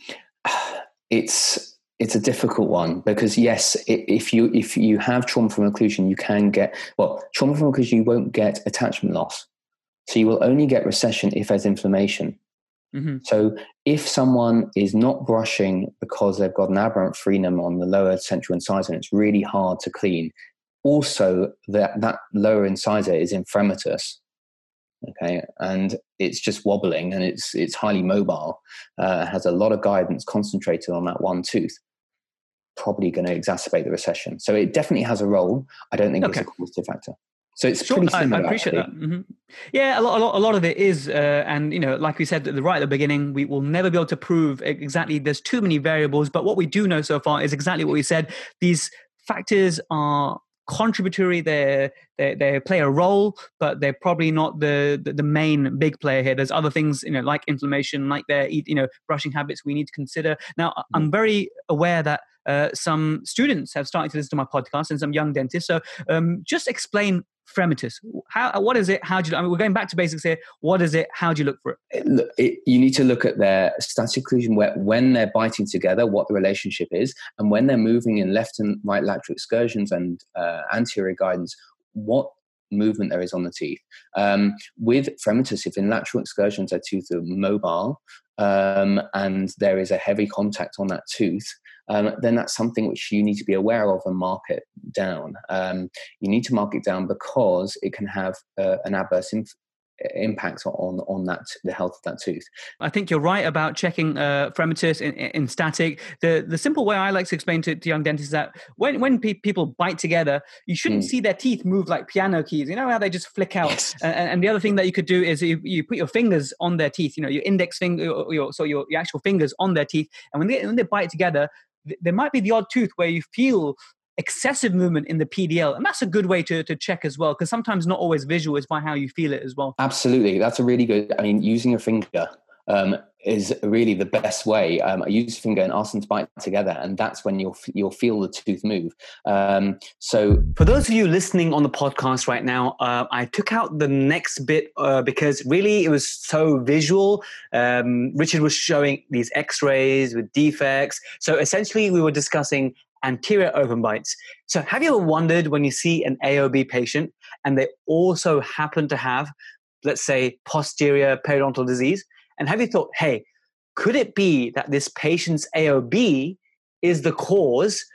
[1.09, 6.09] it's it's a difficult one because yes, if you if you have trauma from occlusion,
[6.09, 7.97] you can get well trauma from occlusion.
[7.97, 9.45] You won't get attachment loss,
[10.07, 12.39] so you will only get recession if there's inflammation.
[12.95, 13.17] Mm-hmm.
[13.23, 18.17] So if someone is not brushing because they've got an aberrant frenum on the lower
[18.17, 20.31] central incisor and it's really hard to clean,
[20.83, 24.15] also that that lower incisor is in fremitus,
[25.07, 28.61] okay and it's just wobbling and it's it's highly mobile
[28.97, 31.77] uh, has a lot of guidance concentrated on that one tooth
[32.75, 34.39] probably going to exacerbate the recession.
[34.39, 35.65] So it definitely has a role.
[35.91, 36.41] I don't think okay.
[36.41, 37.13] it's a causative factor.
[37.55, 38.37] So it's sure, pretty similar.
[38.37, 38.99] I, I appreciate actually.
[38.99, 39.07] that.
[39.07, 39.33] Mm-hmm.
[39.73, 42.17] Yeah, a lot, a lot, a lot of it is, uh, and you know, like
[42.17, 44.61] we said at the right at the beginning, we will never be able to prove
[44.61, 45.19] exactly.
[45.19, 48.01] There's too many variables, but what we do know so far is exactly what we
[48.01, 48.31] said.
[48.61, 48.89] These
[49.27, 55.11] factors are contributory they they they play a role but they're probably not the, the,
[55.11, 58.75] the main big player here there's other things you know like inflammation like their you
[58.75, 61.11] know brushing habits we need to consider now i'm mm.
[61.11, 65.13] very aware that uh, some students have started to listen to my podcast and some
[65.13, 65.67] young dentists.
[65.67, 67.23] So um, just explain
[67.55, 67.95] fremitus.
[68.29, 69.03] How, what is it?
[69.03, 70.37] How do you, I mean, we're going back to basics here.
[70.61, 71.07] What is it?
[71.13, 72.31] How do you look for it?
[72.37, 76.27] it, you need to look at their static occlusion where, when they're biting together, what
[76.27, 80.61] the relationship is, and when they're moving in left and right lateral excursions and uh,
[80.73, 81.55] anterior guidance,
[81.93, 82.29] what
[82.71, 83.79] movement there is on the teeth.
[84.15, 87.99] Um, with fremitus, if in lateral excursions their tooth are mobile
[88.37, 91.47] um, and there is a heavy contact on that tooth,
[91.89, 95.33] um, then that's something which you need to be aware of and mark it down.
[95.49, 99.55] Um, you need to mark it down because it can have uh, an adverse inf-
[100.15, 102.43] impact on on that the health of that tooth.
[102.79, 105.99] I think you're right about checking uh, fremitus in, in, static.
[106.21, 108.99] The the simple way I like to explain to, to young dentists is that when
[108.99, 111.07] when pe- people bite together, you shouldn't mm.
[111.07, 112.69] see their teeth move like piano keys.
[112.69, 113.69] You know how they just flick out.
[113.69, 113.95] Yes.
[114.01, 116.53] And, and, the other thing that you could do is you, you put your fingers
[116.59, 117.17] on their teeth.
[117.17, 120.39] You know your index finger, your, so your, your actual fingers on their teeth, and
[120.39, 121.49] when they when they bite together,
[122.01, 123.75] there might be the odd tooth where you feel
[124.17, 125.75] excessive movement in the PDL.
[125.75, 128.57] And that's a good way to, to check as well, because sometimes not always visual
[128.57, 129.75] is by how you feel it as well.
[129.79, 130.37] Absolutely.
[130.37, 132.27] That's a really good, I mean, using your finger
[132.67, 134.79] um, is really the best way.
[134.79, 138.29] Um, I use finger and to bite together, and that's when you'll you'll feel the
[138.29, 138.93] tooth move.
[139.25, 143.51] Um, so, for those of you listening on the podcast right now, uh, I took
[143.51, 147.23] out the next bit uh, because really it was so visual.
[147.51, 151.01] Um, Richard was showing these X-rays with defects.
[151.19, 154.15] So essentially, we were discussing anterior open bites.
[154.45, 158.87] So, have you ever wondered when you see an AOB patient and they also happen
[158.87, 159.29] to have,
[159.83, 162.05] let's say, posterior periodontal disease?
[162.39, 163.25] And have you thought, hey,
[163.75, 166.37] could it be that this patient's AOB
[166.81, 167.85] is the cause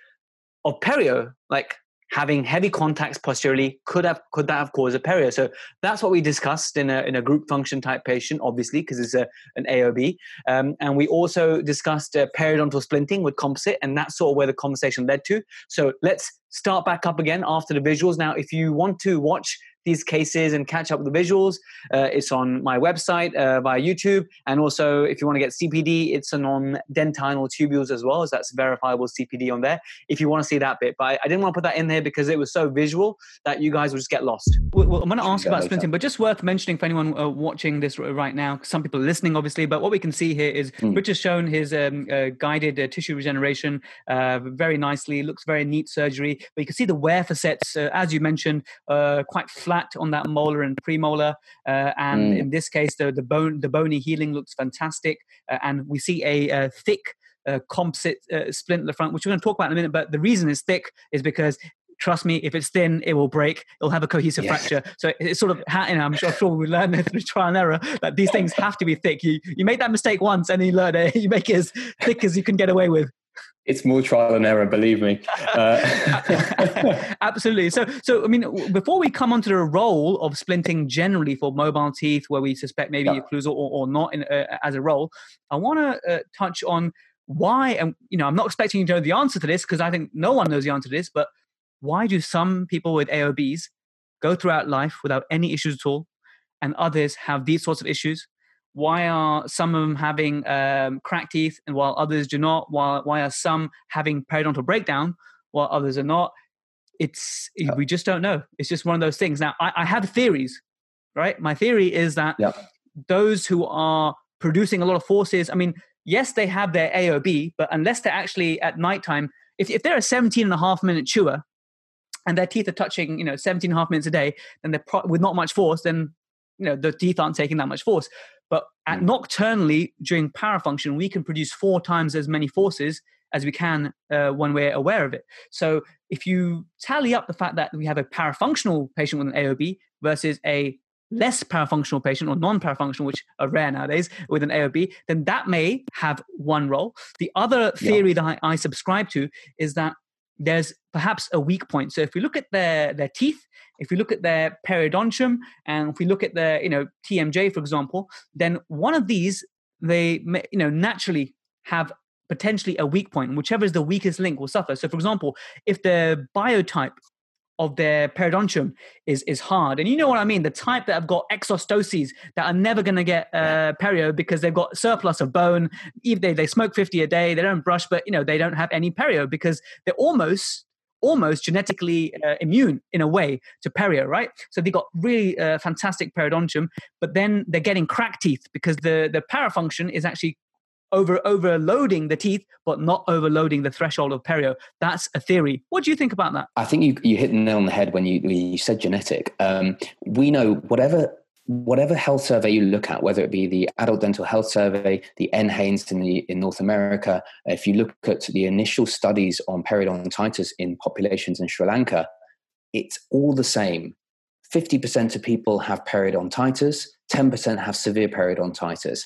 [0.64, 1.33] of perio?
[1.50, 1.76] Like,
[2.14, 5.33] having heavy contacts posteriorly could have could that have caused a perio?
[5.33, 5.50] So
[5.83, 9.14] that's what we discussed in a, in a group function type patient obviously because it's
[9.14, 9.26] a,
[9.57, 14.30] an aob um, and we also discussed uh, periodontal splinting with composite and that's sort
[14.30, 15.42] of where the conversation led to.
[15.68, 18.16] So let's start back up again after the visuals.
[18.16, 21.59] Now if you want to watch these cases and catch up with the visuals.
[21.92, 24.27] Uh, it's on my website uh, via YouTube.
[24.47, 28.31] And also, if you want to get CPD, it's on Dental Tubules as well, as
[28.31, 30.97] that's verifiable CPD on there if you want to see that bit.
[30.99, 33.18] But I, I, didn't want to put that in there because it was so visual
[33.44, 34.59] that you guys would just get lost.
[34.73, 37.29] Well, well I'm going to ask about splinting, but just worth mentioning for anyone uh,
[37.29, 40.51] watching this right now, some people are listening, obviously, but what we can see here
[40.51, 40.94] is mm.
[40.94, 45.23] Rich has shown his um, uh, guided uh, tissue regeneration uh, very nicely.
[45.23, 49.51] Looks very neat surgery, but you can see the wear facets, as you mentioned, quite
[49.51, 51.35] flat flat on that molar and premolar.
[51.67, 52.39] Uh, and mm.
[52.39, 55.19] in this case, the, the bone, the bony healing looks fantastic.
[55.51, 57.01] Uh, and we see a, a thick
[57.47, 59.77] uh, composite uh, splint in the front, which we're going to talk about in a
[59.77, 59.93] minute.
[59.93, 61.59] But the reason it's thick is because
[62.01, 63.65] trust me, if it's thin, it will break.
[63.81, 64.51] It'll have a cohesive yes.
[64.51, 64.93] fracture.
[64.99, 67.81] So it's sort of, you know, I'm sure, sure we learn through trial and error
[68.03, 69.23] that these things have to be thick.
[69.23, 71.15] You you make that mistake once and you learn it.
[71.25, 73.11] You make it as thick as you can get away with
[73.66, 75.20] it's more trial and error believe me.
[75.55, 75.81] Uh,
[77.20, 77.70] absolutely.
[77.70, 81.92] So so i mean before we come onto the role of splinting generally for mobile
[81.92, 83.20] teeth where we suspect maybe yeah.
[83.20, 85.11] occlusal or, or not in, uh, as a role
[85.50, 86.92] i want to uh, touch on
[87.27, 89.81] why and you know i'm not expecting you to know the answer to this because
[89.81, 91.29] i think no one knows the answer to this but
[91.81, 93.70] why do some people with aobs
[94.20, 96.07] go throughout life without any issues at all
[96.61, 98.27] and others have these sorts of issues
[98.75, 102.71] why are some of them having um, cracked teeth and while others do not?
[102.71, 105.15] Why, why are some having periodontal breakdown
[105.53, 106.33] while others are not?
[107.01, 107.75] It's yeah.
[107.75, 108.43] we just don't know.
[108.59, 109.41] It's just one of those things.
[109.41, 110.61] Now I, I have theories,
[111.15, 111.39] right?
[111.41, 112.53] My theory is that yeah.
[113.09, 115.51] those who are producing a lot of forces.
[115.51, 119.83] I mean, yes, they have their AOB, but unless they're actually at nighttime, if if
[119.83, 121.43] they're a 17 and a half minute chewer
[122.27, 124.73] and their teeth are touching, you know, 17 and a half minutes a day, then
[124.73, 126.13] they're pro- with not much force, then
[126.59, 128.09] you know the teeth aren't taking that much force.
[128.55, 129.07] But at mm.
[129.07, 134.29] nocturnally during parafunction, we can produce four times as many forces as we can uh,
[134.29, 135.25] when we're aware of it.
[135.51, 139.43] So if you tally up the fact that we have a parafunctional patient with an
[139.43, 140.79] AOB versus a
[141.11, 145.85] less parafunctional patient or non-parafunctional, which are rare nowadays, with an AOB, then that may
[145.95, 146.95] have one role.
[147.19, 148.23] The other theory yeah.
[148.23, 149.97] that I, I subscribe to is that
[150.38, 151.92] there's perhaps a weak point.
[151.92, 153.47] So if we look at their their teeth,
[153.79, 157.53] if we look at their periodontium, and if we look at their you know TMJ
[157.53, 159.44] for example, then one of these
[159.81, 161.92] they you know naturally have
[162.29, 163.37] potentially a weak point.
[163.37, 164.77] Whichever is the weakest link will suffer.
[164.77, 166.92] So for example, if the biotype
[167.59, 168.73] of their periodontium
[169.07, 169.79] is is hard.
[169.79, 170.43] And you know what I mean?
[170.43, 174.40] The type that have got exostoses that are never going to get uh, perio because
[174.40, 175.71] they've got surplus of bone.
[176.03, 178.55] Even they, they smoke 50 a day, they don't brush, but you know they don't
[178.55, 180.64] have any perio because they're almost
[181.01, 184.31] almost genetically uh, immune in a way to perio, right?
[184.51, 189.09] So they got really uh, fantastic periodontium, but then they're getting cracked teeth because the
[189.12, 190.38] the parafunction is actually
[190.94, 194.54] over overloading the teeth but not overloading the threshold of perio.
[194.80, 195.62] That's a theory.
[195.68, 196.48] What do you think about that?
[196.57, 199.35] I think you, you hit the nail on the head when you, you said genetic.
[199.38, 199.76] Um,
[200.07, 201.12] we know whatever
[201.46, 205.28] whatever health survey you look at, whether it be the Adult Dental Health Survey, the
[205.35, 210.52] NHANES in, the, in North America, if you look at the initial studies on periodontitis
[210.59, 212.09] in populations in Sri Lanka,
[212.72, 213.94] it's all the same.
[214.54, 219.04] 50% of people have periodontitis, 10% have severe periodontitis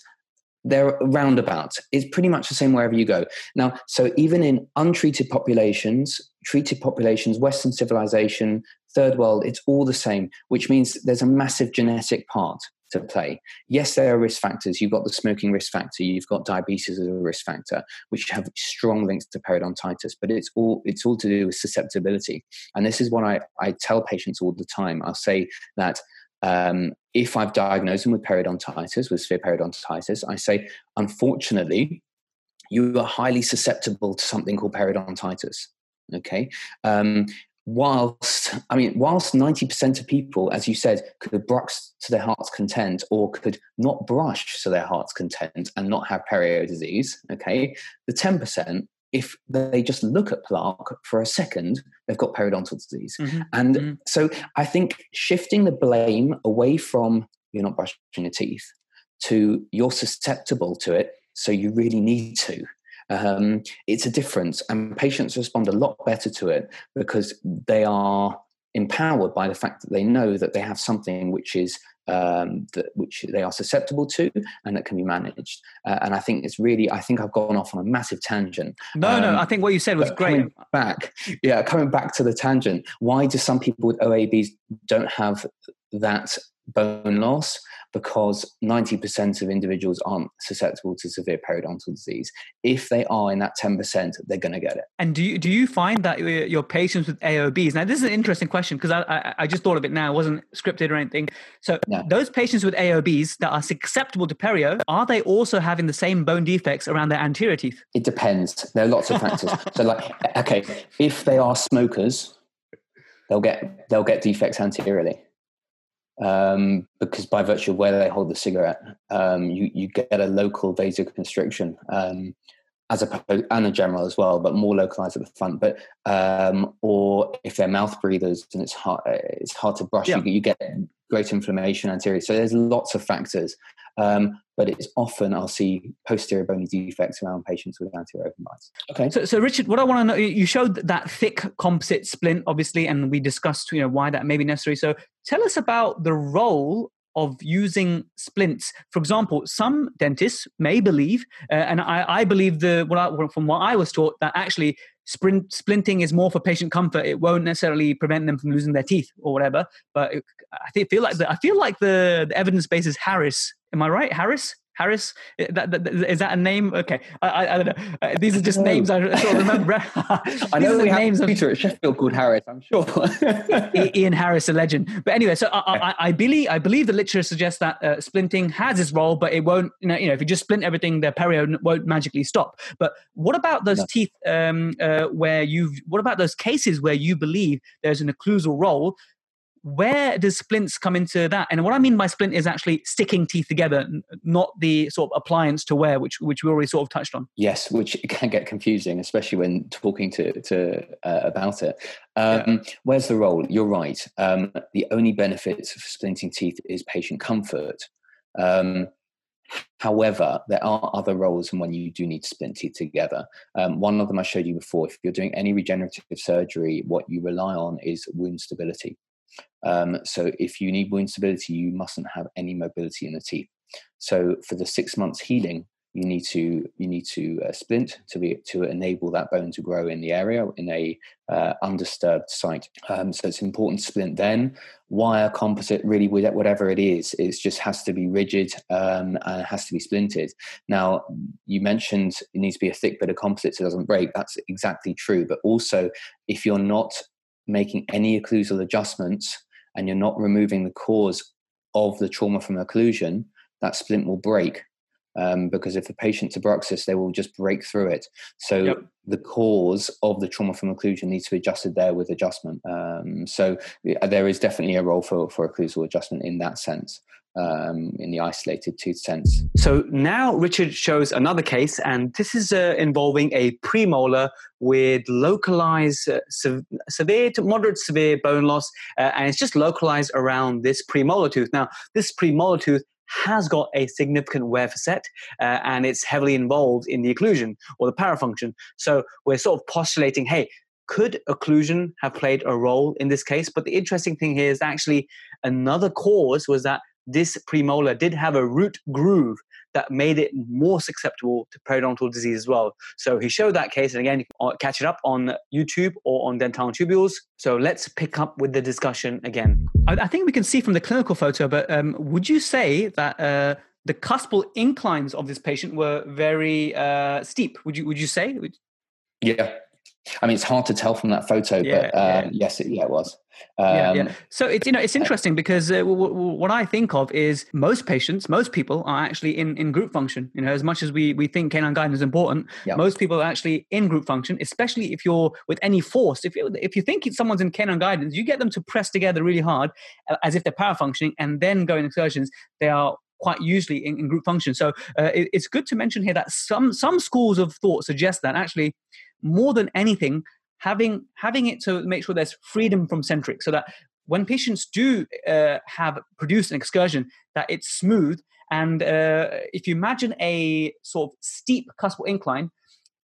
[0.68, 1.74] they're roundabout.
[1.92, 3.24] It's pretty much the same wherever you go.
[3.54, 8.62] Now, so even in untreated populations, treated populations, Western civilization,
[8.94, 12.58] third world, it's all the same, which means there's a massive genetic part
[12.90, 13.40] to play.
[13.68, 14.80] Yes, there are risk factors.
[14.80, 18.48] You've got the smoking risk factor, you've got diabetes as a risk factor, which have
[18.56, 22.44] strong links to periodontitis, but it's all it's all to do with susceptibility.
[22.74, 25.02] And this is what I, I tell patients all the time.
[25.04, 26.00] I'll say that
[26.42, 32.02] um, if I've diagnosed them with periodontitis, with severe periodontitis, I say, unfortunately,
[32.70, 35.66] you are highly susceptible to something called periodontitis.
[36.14, 36.48] Okay.
[36.84, 37.26] Um,
[37.66, 42.50] whilst, I mean, whilst 90% of people, as you said, could brush to their heart's
[42.50, 47.74] content or could not brush to their heart's content and not have perio disease, okay,
[48.06, 53.16] the 10% if they just look at plaque for a second, they've got periodontal disease.
[53.20, 53.40] Mm-hmm.
[53.52, 53.92] And mm-hmm.
[54.06, 58.64] so I think shifting the blame away from you're not brushing your teeth
[59.24, 62.64] to you're susceptible to it, so you really need to.
[63.10, 67.34] um, it's a difference, and patients respond a lot better to it because
[67.66, 68.38] they are
[68.74, 71.78] empowered by the fact that they know that they have something which is
[72.08, 74.30] um, that which they are susceptible to
[74.64, 75.60] and that can be managed.
[75.86, 78.76] Uh, and I think it's really, I think I've gone off on a massive tangent.
[78.96, 80.46] No, um, no, I think what you said was great.
[80.72, 82.86] Back, yeah, coming back to the tangent.
[83.00, 84.48] Why do some people with OABs
[84.86, 85.46] don't have
[85.92, 86.36] that
[86.74, 87.58] bone loss?
[87.92, 92.30] because 90% of individuals aren't susceptible to severe periodontal disease.
[92.62, 94.84] If they are in that 10%, they're going to get it.
[94.98, 98.12] And do you, do you find that your patients with AOBs, now this is an
[98.12, 100.96] interesting question because I, I, I, just thought of it now, it wasn't scripted or
[100.96, 101.28] anything.
[101.60, 102.04] So no.
[102.08, 106.24] those patients with AOBs that are susceptible to perio, are they also having the same
[106.24, 107.82] bone defects around their anterior teeth?
[107.94, 108.70] It depends.
[108.72, 109.50] There are lots of factors.
[109.74, 110.64] so like, okay,
[110.98, 112.38] if they are smokers,
[113.28, 115.18] they'll get, they'll get defects anteriorly
[116.20, 120.26] um, because by virtue of where they hold the cigarette, um, you, you get a
[120.26, 122.34] local vasoconstriction um,
[122.90, 125.60] as opposed and a general as well, but more localized at the front.
[125.60, 130.18] But um, or if they're mouth breathers and it's hard, it's hard to brush, yeah.
[130.18, 130.60] you, you, get
[131.10, 132.20] great inflammation anterior.
[132.20, 133.56] So there's lots of factors.
[133.98, 138.70] Um, but it's often I'll see posterior bony defects around patients with anterior open bites.
[138.90, 139.10] Okay.
[139.10, 142.88] So, so Richard, what I want to know, you showed that thick composite splint, obviously,
[142.88, 144.74] and we discussed, you know, why that may be necessary.
[144.74, 144.94] So
[145.28, 148.72] tell us about the role of using splints.
[148.90, 153.58] For example, some dentists may believe, uh, and I, I, believe the I, from what
[153.58, 157.04] I was taught that actually sprint, splinting is more for patient comfort.
[157.04, 159.66] It won't necessarily prevent them from losing their teeth or whatever.
[159.94, 163.52] But it, I feel like the, I feel like the, the evidence base is Harris
[163.72, 164.54] Am I right, Harris?
[164.78, 165.12] Harris?
[165.38, 166.72] That, that, is that a name?
[166.72, 167.84] Okay, I, I, I don't know.
[168.00, 169.72] Uh, these are just names I sort of remember.
[170.52, 172.44] I know we have names a Peter at Sheffield called Harris.
[172.46, 172.86] I'm sure.
[173.74, 175.02] Ian Harris, a legend.
[175.04, 178.78] But anyway, so I, I, believe I believe the literature suggests that uh, splinting has
[178.78, 179.72] its role, but it won't.
[179.80, 182.60] You know, you know, if you just splint everything, the perio won't magically stop.
[182.78, 183.86] But what about those no.
[183.90, 185.72] teeth um, uh, where you've?
[185.88, 188.94] What about those cases where you believe there's an occlusal role?
[189.62, 191.48] Where does splints come into that?
[191.50, 193.86] And what I mean by splint is actually sticking teeth together,
[194.22, 197.28] not the sort of appliance to wear, which which we already sort of touched on.
[197.36, 201.76] Yes, which can get confusing, especially when talking to to uh, about it.
[202.16, 202.72] Um, yeah.
[202.84, 203.46] Where's the role?
[203.48, 204.06] You're right.
[204.18, 207.82] Um, the only benefit of splinting teeth is patient comfort.
[208.38, 208.88] Um,
[209.80, 213.26] However, there are other roles and when you do need to splint teeth together.
[213.54, 214.88] Um, one of them I showed you before.
[214.88, 218.98] If you're doing any regenerative surgery, what you rely on is wound stability.
[219.64, 223.48] Um, so if you need wound stability, you mustn't have any mobility in the teeth.
[223.98, 228.18] So for the six months healing, you need to you need to uh, splint to
[228.18, 230.98] be to enable that bone to grow in the area in a
[231.28, 232.68] uh, undisturbed site.
[232.88, 234.56] Um, so it's important to splint then.
[234.90, 239.66] Wire composite, really, whatever it is, it just has to be rigid um, and has
[239.66, 240.30] to be splinted.
[240.68, 241.04] Now,
[241.46, 244.10] you mentioned it needs to be a thick bit of composite so it doesn't break.
[244.14, 245.26] That's exactly true.
[245.26, 245.90] But also,
[246.26, 246.92] if you're not
[247.46, 249.36] making any occlusal adjustments
[249.76, 251.32] and you're not removing the cause
[251.74, 253.24] of the trauma from occlusion,
[253.60, 254.62] that splint will break.
[255.18, 258.06] Um, because if the patient's a bruxist, they will just break through it.
[258.38, 258.76] So yep.
[259.04, 262.62] the cause of the trauma from occlusion needs to be adjusted there with adjustment.
[262.68, 267.00] Um, so there is definitely a role for, for occlusal adjustment in that sense
[267.38, 269.44] um, in the isolated tooth sense.
[269.56, 276.08] So now Richard shows another case, and this is uh, involving a premolar with localized
[276.08, 280.84] uh, se- severe to moderate severe bone loss, uh, and it's just localized around this
[280.84, 281.50] premolar tooth.
[281.52, 285.06] Now, this premolar tooth has got a significant wear facet
[285.40, 288.54] uh, and it's heavily involved in the occlusion or the parafunction.
[288.76, 290.48] So we're sort of postulating, hey,
[290.86, 293.50] could occlusion have played a role in this case?
[293.50, 295.08] But the interesting thing here is actually
[295.44, 299.38] another cause was that this premolar did have a root groove
[299.74, 302.74] that made it more susceptible to periodontal disease as well.
[302.96, 306.28] So he showed that case, and again, you can catch it up on YouTube or
[306.28, 307.14] on Dental Tubules.
[307.36, 309.68] So let's pick up with the discussion again.
[309.86, 313.18] I, think we can see from the clinical photo, but um, would you say that
[313.20, 313.54] uh,
[313.84, 317.58] the cuspal inclines of this patient were very uh, steep?
[317.64, 318.38] Would you would you say?
[319.20, 319.54] Yeah,
[320.22, 322.28] I mean, it's hard to tell from that photo, yeah, but uh, yeah.
[322.32, 323.16] yes, it, yeah, it was.
[323.58, 324.12] Um, yeah, yeah.
[324.30, 327.46] So it's you know it's interesting because uh, w- w- what I think of is
[327.52, 330.30] most patients, most people are actually in, in group function.
[330.34, 332.46] You know, as much as we we think canine guidance is important,
[332.76, 334.38] most people are actually in group function.
[334.40, 336.24] Especially if you're with any force.
[336.24, 339.22] If you if you think someone's in canine guidance, you get them to press together
[339.22, 339.70] really hard,
[340.10, 342.30] uh, as if they're parafunctioning, and then go in excursions.
[342.60, 344.54] They are quite usually in, in group function.
[344.54, 344.68] So
[344.98, 348.34] uh, it, it's good to mention here that some some schools of thought suggest that
[348.34, 348.74] actually
[349.22, 350.22] more than anything
[350.58, 353.72] having having it to make sure there's freedom from centric so that
[354.06, 359.74] when patients do uh, have produced an excursion that it's smooth and uh, if you
[359.74, 362.50] imagine a sort of steep cuspal incline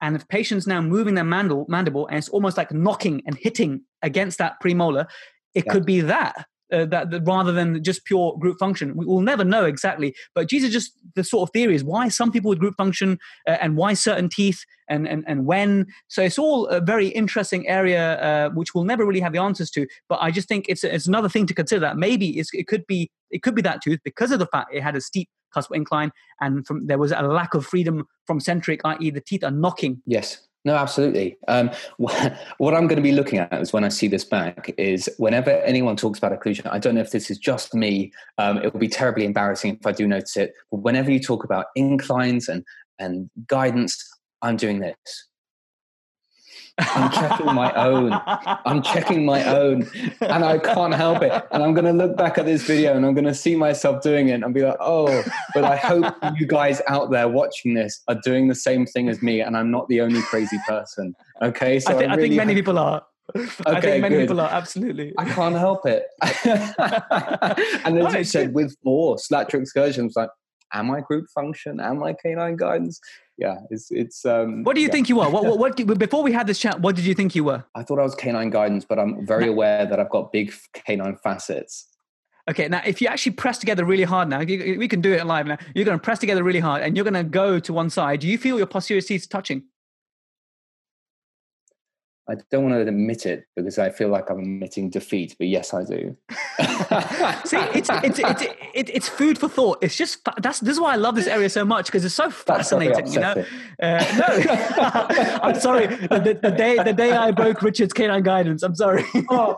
[0.01, 3.83] and the patient's now moving their mandible, mandible and it's almost like knocking and hitting
[4.03, 5.07] against that premolar,
[5.55, 5.73] it yeah.
[5.73, 8.97] could be that uh, that, that, rather than just pure group function.
[8.97, 12.33] We will never know exactly, but Jesus just the sort of theory is why some
[12.33, 15.87] people with group function uh, and why certain teeth and, and and when.
[16.09, 19.71] So it's all a very interesting area uh, which we'll never really have the answers
[19.73, 19.87] to.
[20.09, 23.11] But I just think it's it's another thing to consider that maybe it could be
[23.31, 26.11] it could be that tooth because of the fact it had a steep cuspal incline
[26.41, 30.03] and from there was a lack of freedom from centric, i.e., the teeth are knocking.
[30.07, 30.47] Yes.
[30.65, 31.37] No, absolutely.
[31.49, 35.09] Um, what I'm going to be looking at is when I see this back is
[35.19, 38.13] whenever anyone talks about occlusion, I don't know if this is just me.
[38.39, 40.53] Um, it will be terribly embarrassing if I do notice it.
[40.71, 42.65] But whenever you talk about inclines and
[42.99, 43.97] and guidance,
[44.43, 44.95] I'm doing this.
[46.79, 48.13] I'm checking my own.
[48.65, 49.89] I'm checking my own,
[50.21, 51.33] and I can't help it.
[51.51, 54.03] And I'm going to look back at this video and I'm going to see myself
[54.03, 55.23] doing it and be like, oh,
[55.55, 59.23] but I hope you guys out there watching this are doing the same thing as
[59.23, 61.15] me, and I'm not the only crazy person.
[61.43, 63.05] Okay, so I, th- I, really I think many people are.
[63.37, 64.21] Okay, I think many good.
[64.23, 65.13] people are absolutely.
[65.19, 66.05] I can't help it.
[67.85, 70.31] and as you said, with force, lateral excursions, like,
[70.73, 71.81] am I group function?
[71.81, 73.01] Am I canine guidance?
[73.39, 74.25] yeah, it's it's.
[74.25, 74.93] Um, what do you yeah.
[74.93, 75.29] think you were?
[75.29, 77.65] What, what, what before we had this chat, what did you think you were?
[77.75, 81.17] I thought I was canine guidance, but I'm very aware that I've got big canine
[81.17, 81.89] facets.
[82.51, 85.25] Okay, now if you actually press together really hard now, you, we can do it
[85.27, 85.59] live now.
[85.75, 88.21] You're going to press together really hard, and you're going to go to one side.
[88.21, 89.65] Do you feel your posterior teeth touching?
[92.29, 95.75] I don't want to admit it because I feel like I'm admitting defeat, but yes,
[95.75, 96.17] I do.
[97.45, 98.43] See, it's, it's, it's,
[98.75, 99.79] it's, it's food for thought.
[99.83, 102.31] It's just, that's, this is why I love this area so much because it's so
[102.31, 103.45] fascinating, you know?
[103.83, 104.27] Uh, no,
[105.43, 105.89] I'm sorry.
[105.89, 109.05] The, the, day, the day I broke Richard's canine guidance, I'm sorry.
[109.29, 109.57] oh.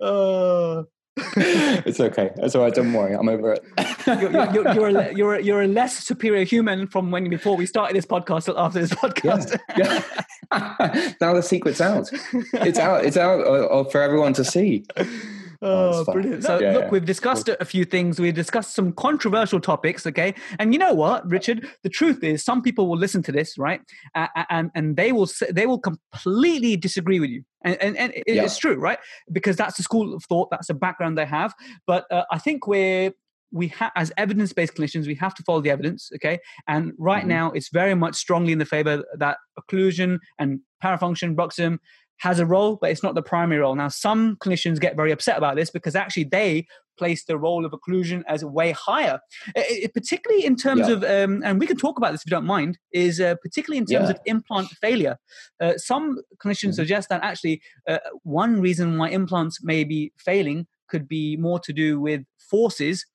[0.00, 0.84] oh.
[1.36, 2.30] it's okay.
[2.36, 2.74] It's all right.
[2.74, 3.14] Don't worry.
[3.14, 3.64] I'm over it.
[4.06, 7.94] you're, you're, you're, a, you're, you're a less superior human from when before we started
[7.94, 9.58] this podcast till after this podcast.
[9.76, 10.02] Yeah.
[10.50, 11.12] yeah.
[11.20, 12.08] now the secret's out.
[12.54, 13.04] It's out.
[13.04, 14.86] It's out uh, uh, for everyone to see.
[15.62, 16.42] Oh, oh brilliant.
[16.42, 16.90] So, yeah, look, yeah.
[16.90, 18.18] we've discussed a few things.
[18.18, 20.34] We've discussed some controversial topics, okay?
[20.58, 21.68] And you know what, Richard?
[21.84, 23.80] The truth is, some people will listen to this, right?
[24.14, 27.44] Uh, and, and they will they will completely disagree with you.
[27.64, 28.42] And, and, and yeah.
[28.42, 28.98] it's true, right?
[29.30, 31.54] Because that's the school of thought, that's the background they have.
[31.86, 33.12] But uh, I think we're
[33.52, 37.28] we have as evidence-based clinicians we have to follow the evidence okay and right mm-hmm.
[37.28, 41.76] now it's very much strongly in the favor that occlusion and parafunction bruxism
[42.18, 43.74] has a role, but it's not the primary role.
[43.74, 46.66] Now, some clinicians get very upset about this because actually they
[46.98, 49.18] place the role of occlusion as way higher,
[49.56, 50.94] it, it, particularly in terms yeah.
[50.94, 53.78] of, um, and we can talk about this if you don't mind, is uh, particularly
[53.78, 54.14] in terms yeah.
[54.14, 55.16] of implant failure.
[55.60, 56.72] Uh, some clinicians mm-hmm.
[56.72, 61.72] suggest that actually uh, one reason why implants may be failing could be more to
[61.72, 63.06] do with forces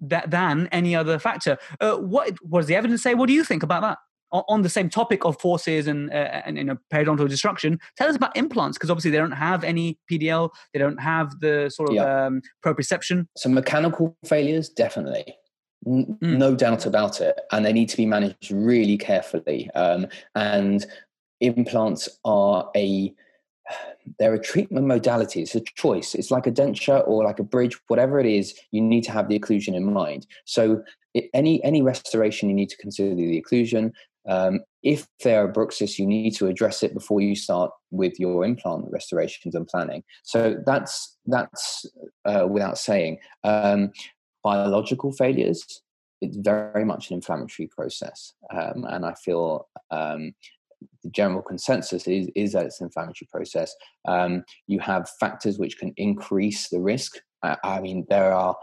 [0.00, 1.58] that, than any other factor.
[1.80, 3.14] Uh, what, what does the evidence say?
[3.14, 3.98] What do you think about that?
[4.32, 8.16] On the same topic of forces and, uh, and you know, periodontal destruction, tell us
[8.16, 11.94] about implants because obviously they don't have any PDL, they don't have the sort of
[11.94, 12.26] yeah.
[12.26, 13.26] um, proprioception.
[13.36, 15.34] So mechanical failures, definitely.
[15.86, 16.36] N- mm.
[16.36, 19.70] No doubt about it, and they need to be managed really carefully.
[19.74, 20.84] Um, and
[21.40, 23.14] implants are a
[24.18, 25.42] they're a treatment modality.
[25.42, 26.14] It's a choice.
[26.14, 28.54] It's like a denture or like a bridge, whatever it is.
[28.70, 30.26] You need to have the occlusion in mind.
[30.44, 30.82] So
[31.14, 33.92] it, any any restoration, you need to consider the occlusion.
[34.28, 38.44] Um, if there are bruxis, you need to address it before you start with your
[38.44, 40.02] implant restorations and planning.
[40.22, 41.86] So that's that's
[42.24, 43.18] uh, without saying.
[43.44, 43.90] Um,
[44.44, 45.64] biological failures,
[46.20, 50.32] it's very much an inflammatory process, um, and I feel um,
[51.02, 53.74] the general consensus is, is that it's an inflammatory process.
[54.06, 57.16] Um, you have factors which can increase the risk.
[57.42, 58.56] I, I mean, there are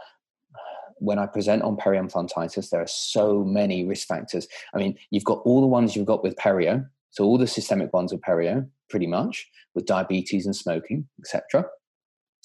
[0.97, 4.47] when I present on periimplantitis, there are so many risk factors.
[4.73, 7.93] I mean, you've got all the ones you've got with perio, so all the systemic
[7.93, 11.65] ones with perio, pretty much, with diabetes and smoking, etc.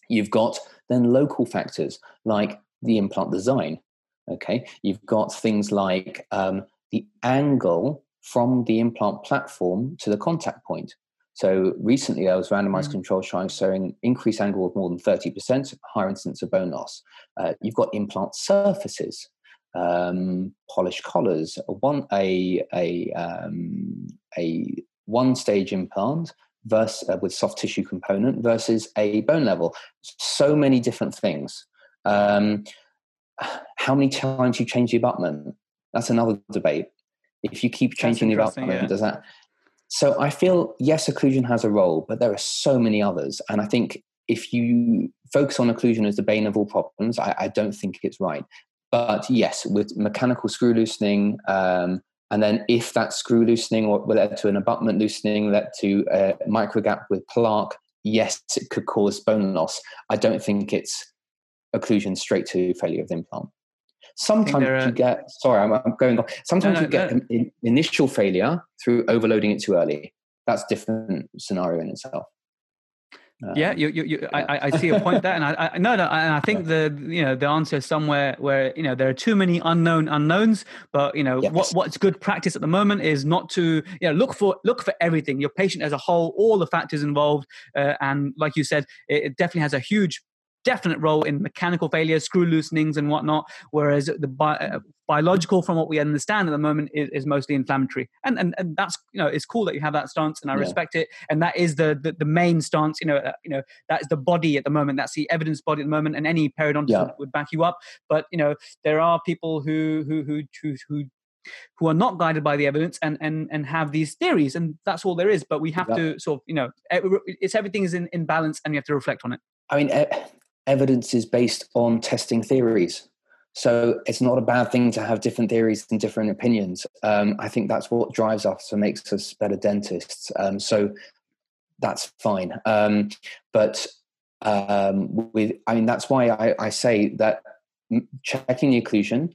[0.09, 3.81] You've got then local factors like the implant design.
[4.29, 10.65] Okay, you've got things like um, the angle from the implant platform to the contact
[10.65, 10.95] point.
[11.35, 12.93] So recently, there was randomized mm.
[12.93, 17.03] control trials showing increased angle of more than 30%, higher incidence of bone loss.
[17.39, 19.29] Uh, you've got implant surfaces,
[19.75, 24.67] um, polished collars, one a a um, a
[25.07, 26.33] one stage implant
[26.67, 29.75] versus uh, with soft tissue component versus a bone level.
[30.03, 31.67] So many different things.
[32.05, 32.65] Um,
[33.77, 35.55] how many times you change the abutment?
[35.93, 36.87] That's another debate.
[37.43, 38.87] If you keep changing the abutment, yeah.
[38.87, 39.23] does that?
[39.91, 43.61] So I feel yes, occlusion has a role, but there are so many others, and
[43.61, 47.49] I think if you focus on occlusion as the bane of all problems, I, I
[47.49, 48.45] don't think it's right.
[48.93, 54.37] But yes, with mechanical screw loosening, um, and then if that screw loosening or led
[54.39, 59.55] to an abutment loosening, led to a microgap with plaque, yes, it could cause bone
[59.55, 59.81] loss.
[60.09, 61.05] I don't think it's
[61.75, 63.49] occlusion straight to failure of the implant.
[64.17, 66.27] Sometimes are, you get, sorry, I'm, I'm going on.
[66.45, 67.21] Sometimes no, no, you get no.
[67.31, 70.13] an initial failure through overloading it too early.
[70.47, 72.25] That's different scenario in itself.
[73.43, 75.97] Um, yeah, you, you, you I, I see a point there, and I, I no,
[75.97, 79.09] no, and I think the you know the answer is somewhere where you know there
[79.09, 80.65] are too many unknown unknowns.
[80.93, 81.53] But you know yes.
[81.53, 84.83] what what's good practice at the moment is not to you know look for look
[84.83, 88.65] for everything, your patient as a whole, all the factors involved, uh, and like you
[88.65, 90.21] said, it, it definitely has a huge
[90.65, 93.51] definite role in mechanical failures, screw loosenings, and whatnot.
[93.71, 97.55] Whereas the bi- uh, biological, from what we understand at the moment, is, is, mostly
[97.55, 98.09] inflammatory.
[98.25, 100.55] And, and and that's you know it's cool that you have that stance, and I
[100.55, 100.61] yeah.
[100.61, 101.09] respect it.
[101.29, 102.99] And that is the, the, the main stance.
[103.01, 104.97] You know, uh, you know that is the body at the moment.
[104.97, 107.11] That's the evidence body at the moment, and any periodontist yeah.
[107.19, 107.79] would back you up.
[108.09, 108.55] But you know,
[108.85, 111.05] there are people who who who who, who
[111.79, 115.05] who are not guided by the evidence and and and have these theories and that's
[115.05, 115.97] all there is but we have yeah.
[115.97, 118.95] to sort of you know it's everything is in, in balance and you have to
[118.95, 119.41] reflect on it
[119.71, 119.91] i mean
[120.71, 123.09] evidence is based on testing theories.
[123.53, 126.87] So it's not a bad thing to have different theories and different opinions.
[127.03, 130.31] Um, I think that's what drives us and makes us better dentists.
[130.37, 130.95] Um, so
[131.81, 132.55] that's fine.
[132.65, 133.11] Um,
[133.53, 133.87] but
[134.43, 137.43] um, with, I mean, that's why I, I say that
[138.23, 139.35] checking the occlusion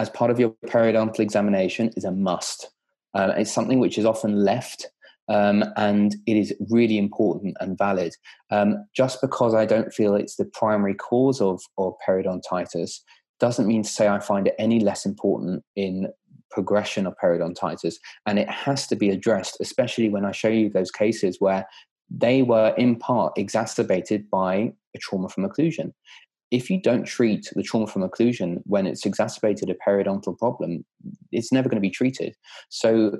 [0.00, 2.70] as part of your periodontal examination is a must.
[3.14, 4.88] Uh, it's something which is often left
[5.28, 8.14] um, and it is really important and valid.
[8.50, 13.00] Um, just because I don't feel it's the primary cause of, of periodontitis
[13.40, 16.08] doesn't mean to say I find it any less important in
[16.50, 17.96] progression of periodontitis.
[18.26, 21.66] And it has to be addressed, especially when I show you those cases where
[22.10, 25.92] they were in part exacerbated by a trauma from occlusion.
[26.50, 30.84] If you don't treat the trauma from occlusion when it's exacerbated a periodontal problem,
[31.32, 32.36] it's never going to be treated.
[32.68, 33.18] So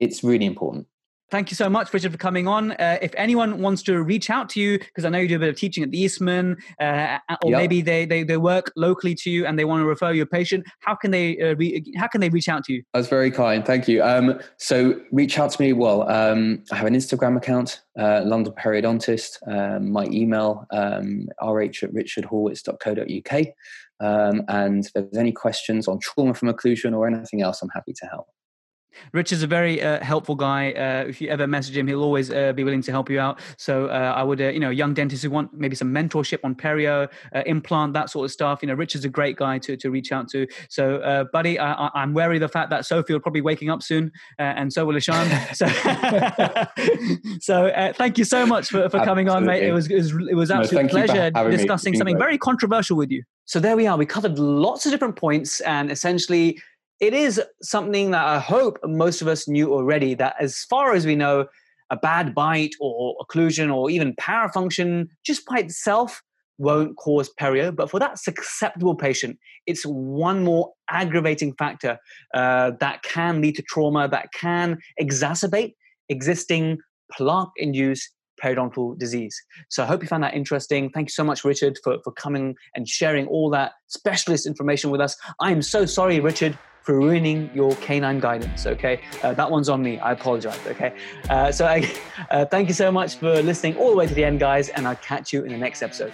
[0.00, 0.86] it's really important.
[1.30, 2.72] Thank you so much, Richard, for coming on.
[2.72, 5.40] Uh, if anyone wants to reach out to you, because I know you do a
[5.40, 7.58] bit of teaching at the Eastman, uh, or yep.
[7.58, 10.26] maybe they, they, they work locally to you and they want to refer you a
[10.26, 12.82] patient, how can they uh, re- how can they reach out to you?
[12.94, 13.66] That's very kind.
[13.66, 14.04] Thank you.
[14.04, 15.72] Um, so reach out to me.
[15.72, 19.38] Well, um, I have an Instagram account, uh, London Periodontist.
[19.48, 23.46] Um, my email, um, rh at richardhorwitz.co.uk.
[23.98, 27.94] Um, and if there's any questions on trauma from occlusion or anything else, I'm happy
[27.94, 28.28] to help.
[29.12, 30.72] Rich is a very uh, helpful guy.
[30.72, 33.40] Uh, if you ever message him, he'll always uh, be willing to help you out.
[33.56, 36.54] So uh, I would, uh, you know, young dentists who want maybe some mentorship on
[36.54, 38.60] perio, uh, implant, that sort of stuff.
[38.62, 40.46] You know, Rich is a great guy to, to reach out to.
[40.68, 44.12] So, buddy, I, am wary of the fact that Sophie will probably waking up soon,
[44.38, 45.28] and so will Ishan.
[45.54, 45.66] so,
[47.40, 49.62] so thank you so much for, for coming on, mate.
[49.62, 52.24] It was it was, it was absolute no, pleasure discussing something great.
[52.24, 53.22] very controversial with you.
[53.44, 53.96] So there we are.
[53.96, 56.58] We covered lots of different points, and essentially
[57.00, 61.04] it is something that I hope most of us knew already that as far as
[61.06, 61.46] we know,
[61.90, 66.22] a bad bite or occlusion or even parafunction just by itself
[66.58, 67.74] won't cause perio.
[67.74, 71.98] But for that susceptible patient, it's one more aggravating factor
[72.34, 75.74] uh, that can lead to trauma, that can exacerbate
[76.08, 76.78] existing
[77.12, 78.10] plaque induced
[78.42, 79.40] periodontal disease.
[79.68, 80.90] So I hope you found that interesting.
[80.90, 85.00] Thank you so much, Richard, for, for coming and sharing all that specialist information with
[85.00, 85.16] us.
[85.40, 88.64] I am so sorry, Richard, for ruining your canine guidance.
[88.64, 89.98] Okay, uh, that one's on me.
[89.98, 90.60] I apologize.
[90.68, 90.94] Okay,
[91.28, 91.90] uh, so I,
[92.30, 94.86] uh, thank you so much for listening all the way to the end, guys, and
[94.86, 96.12] I'll catch you in the next episode.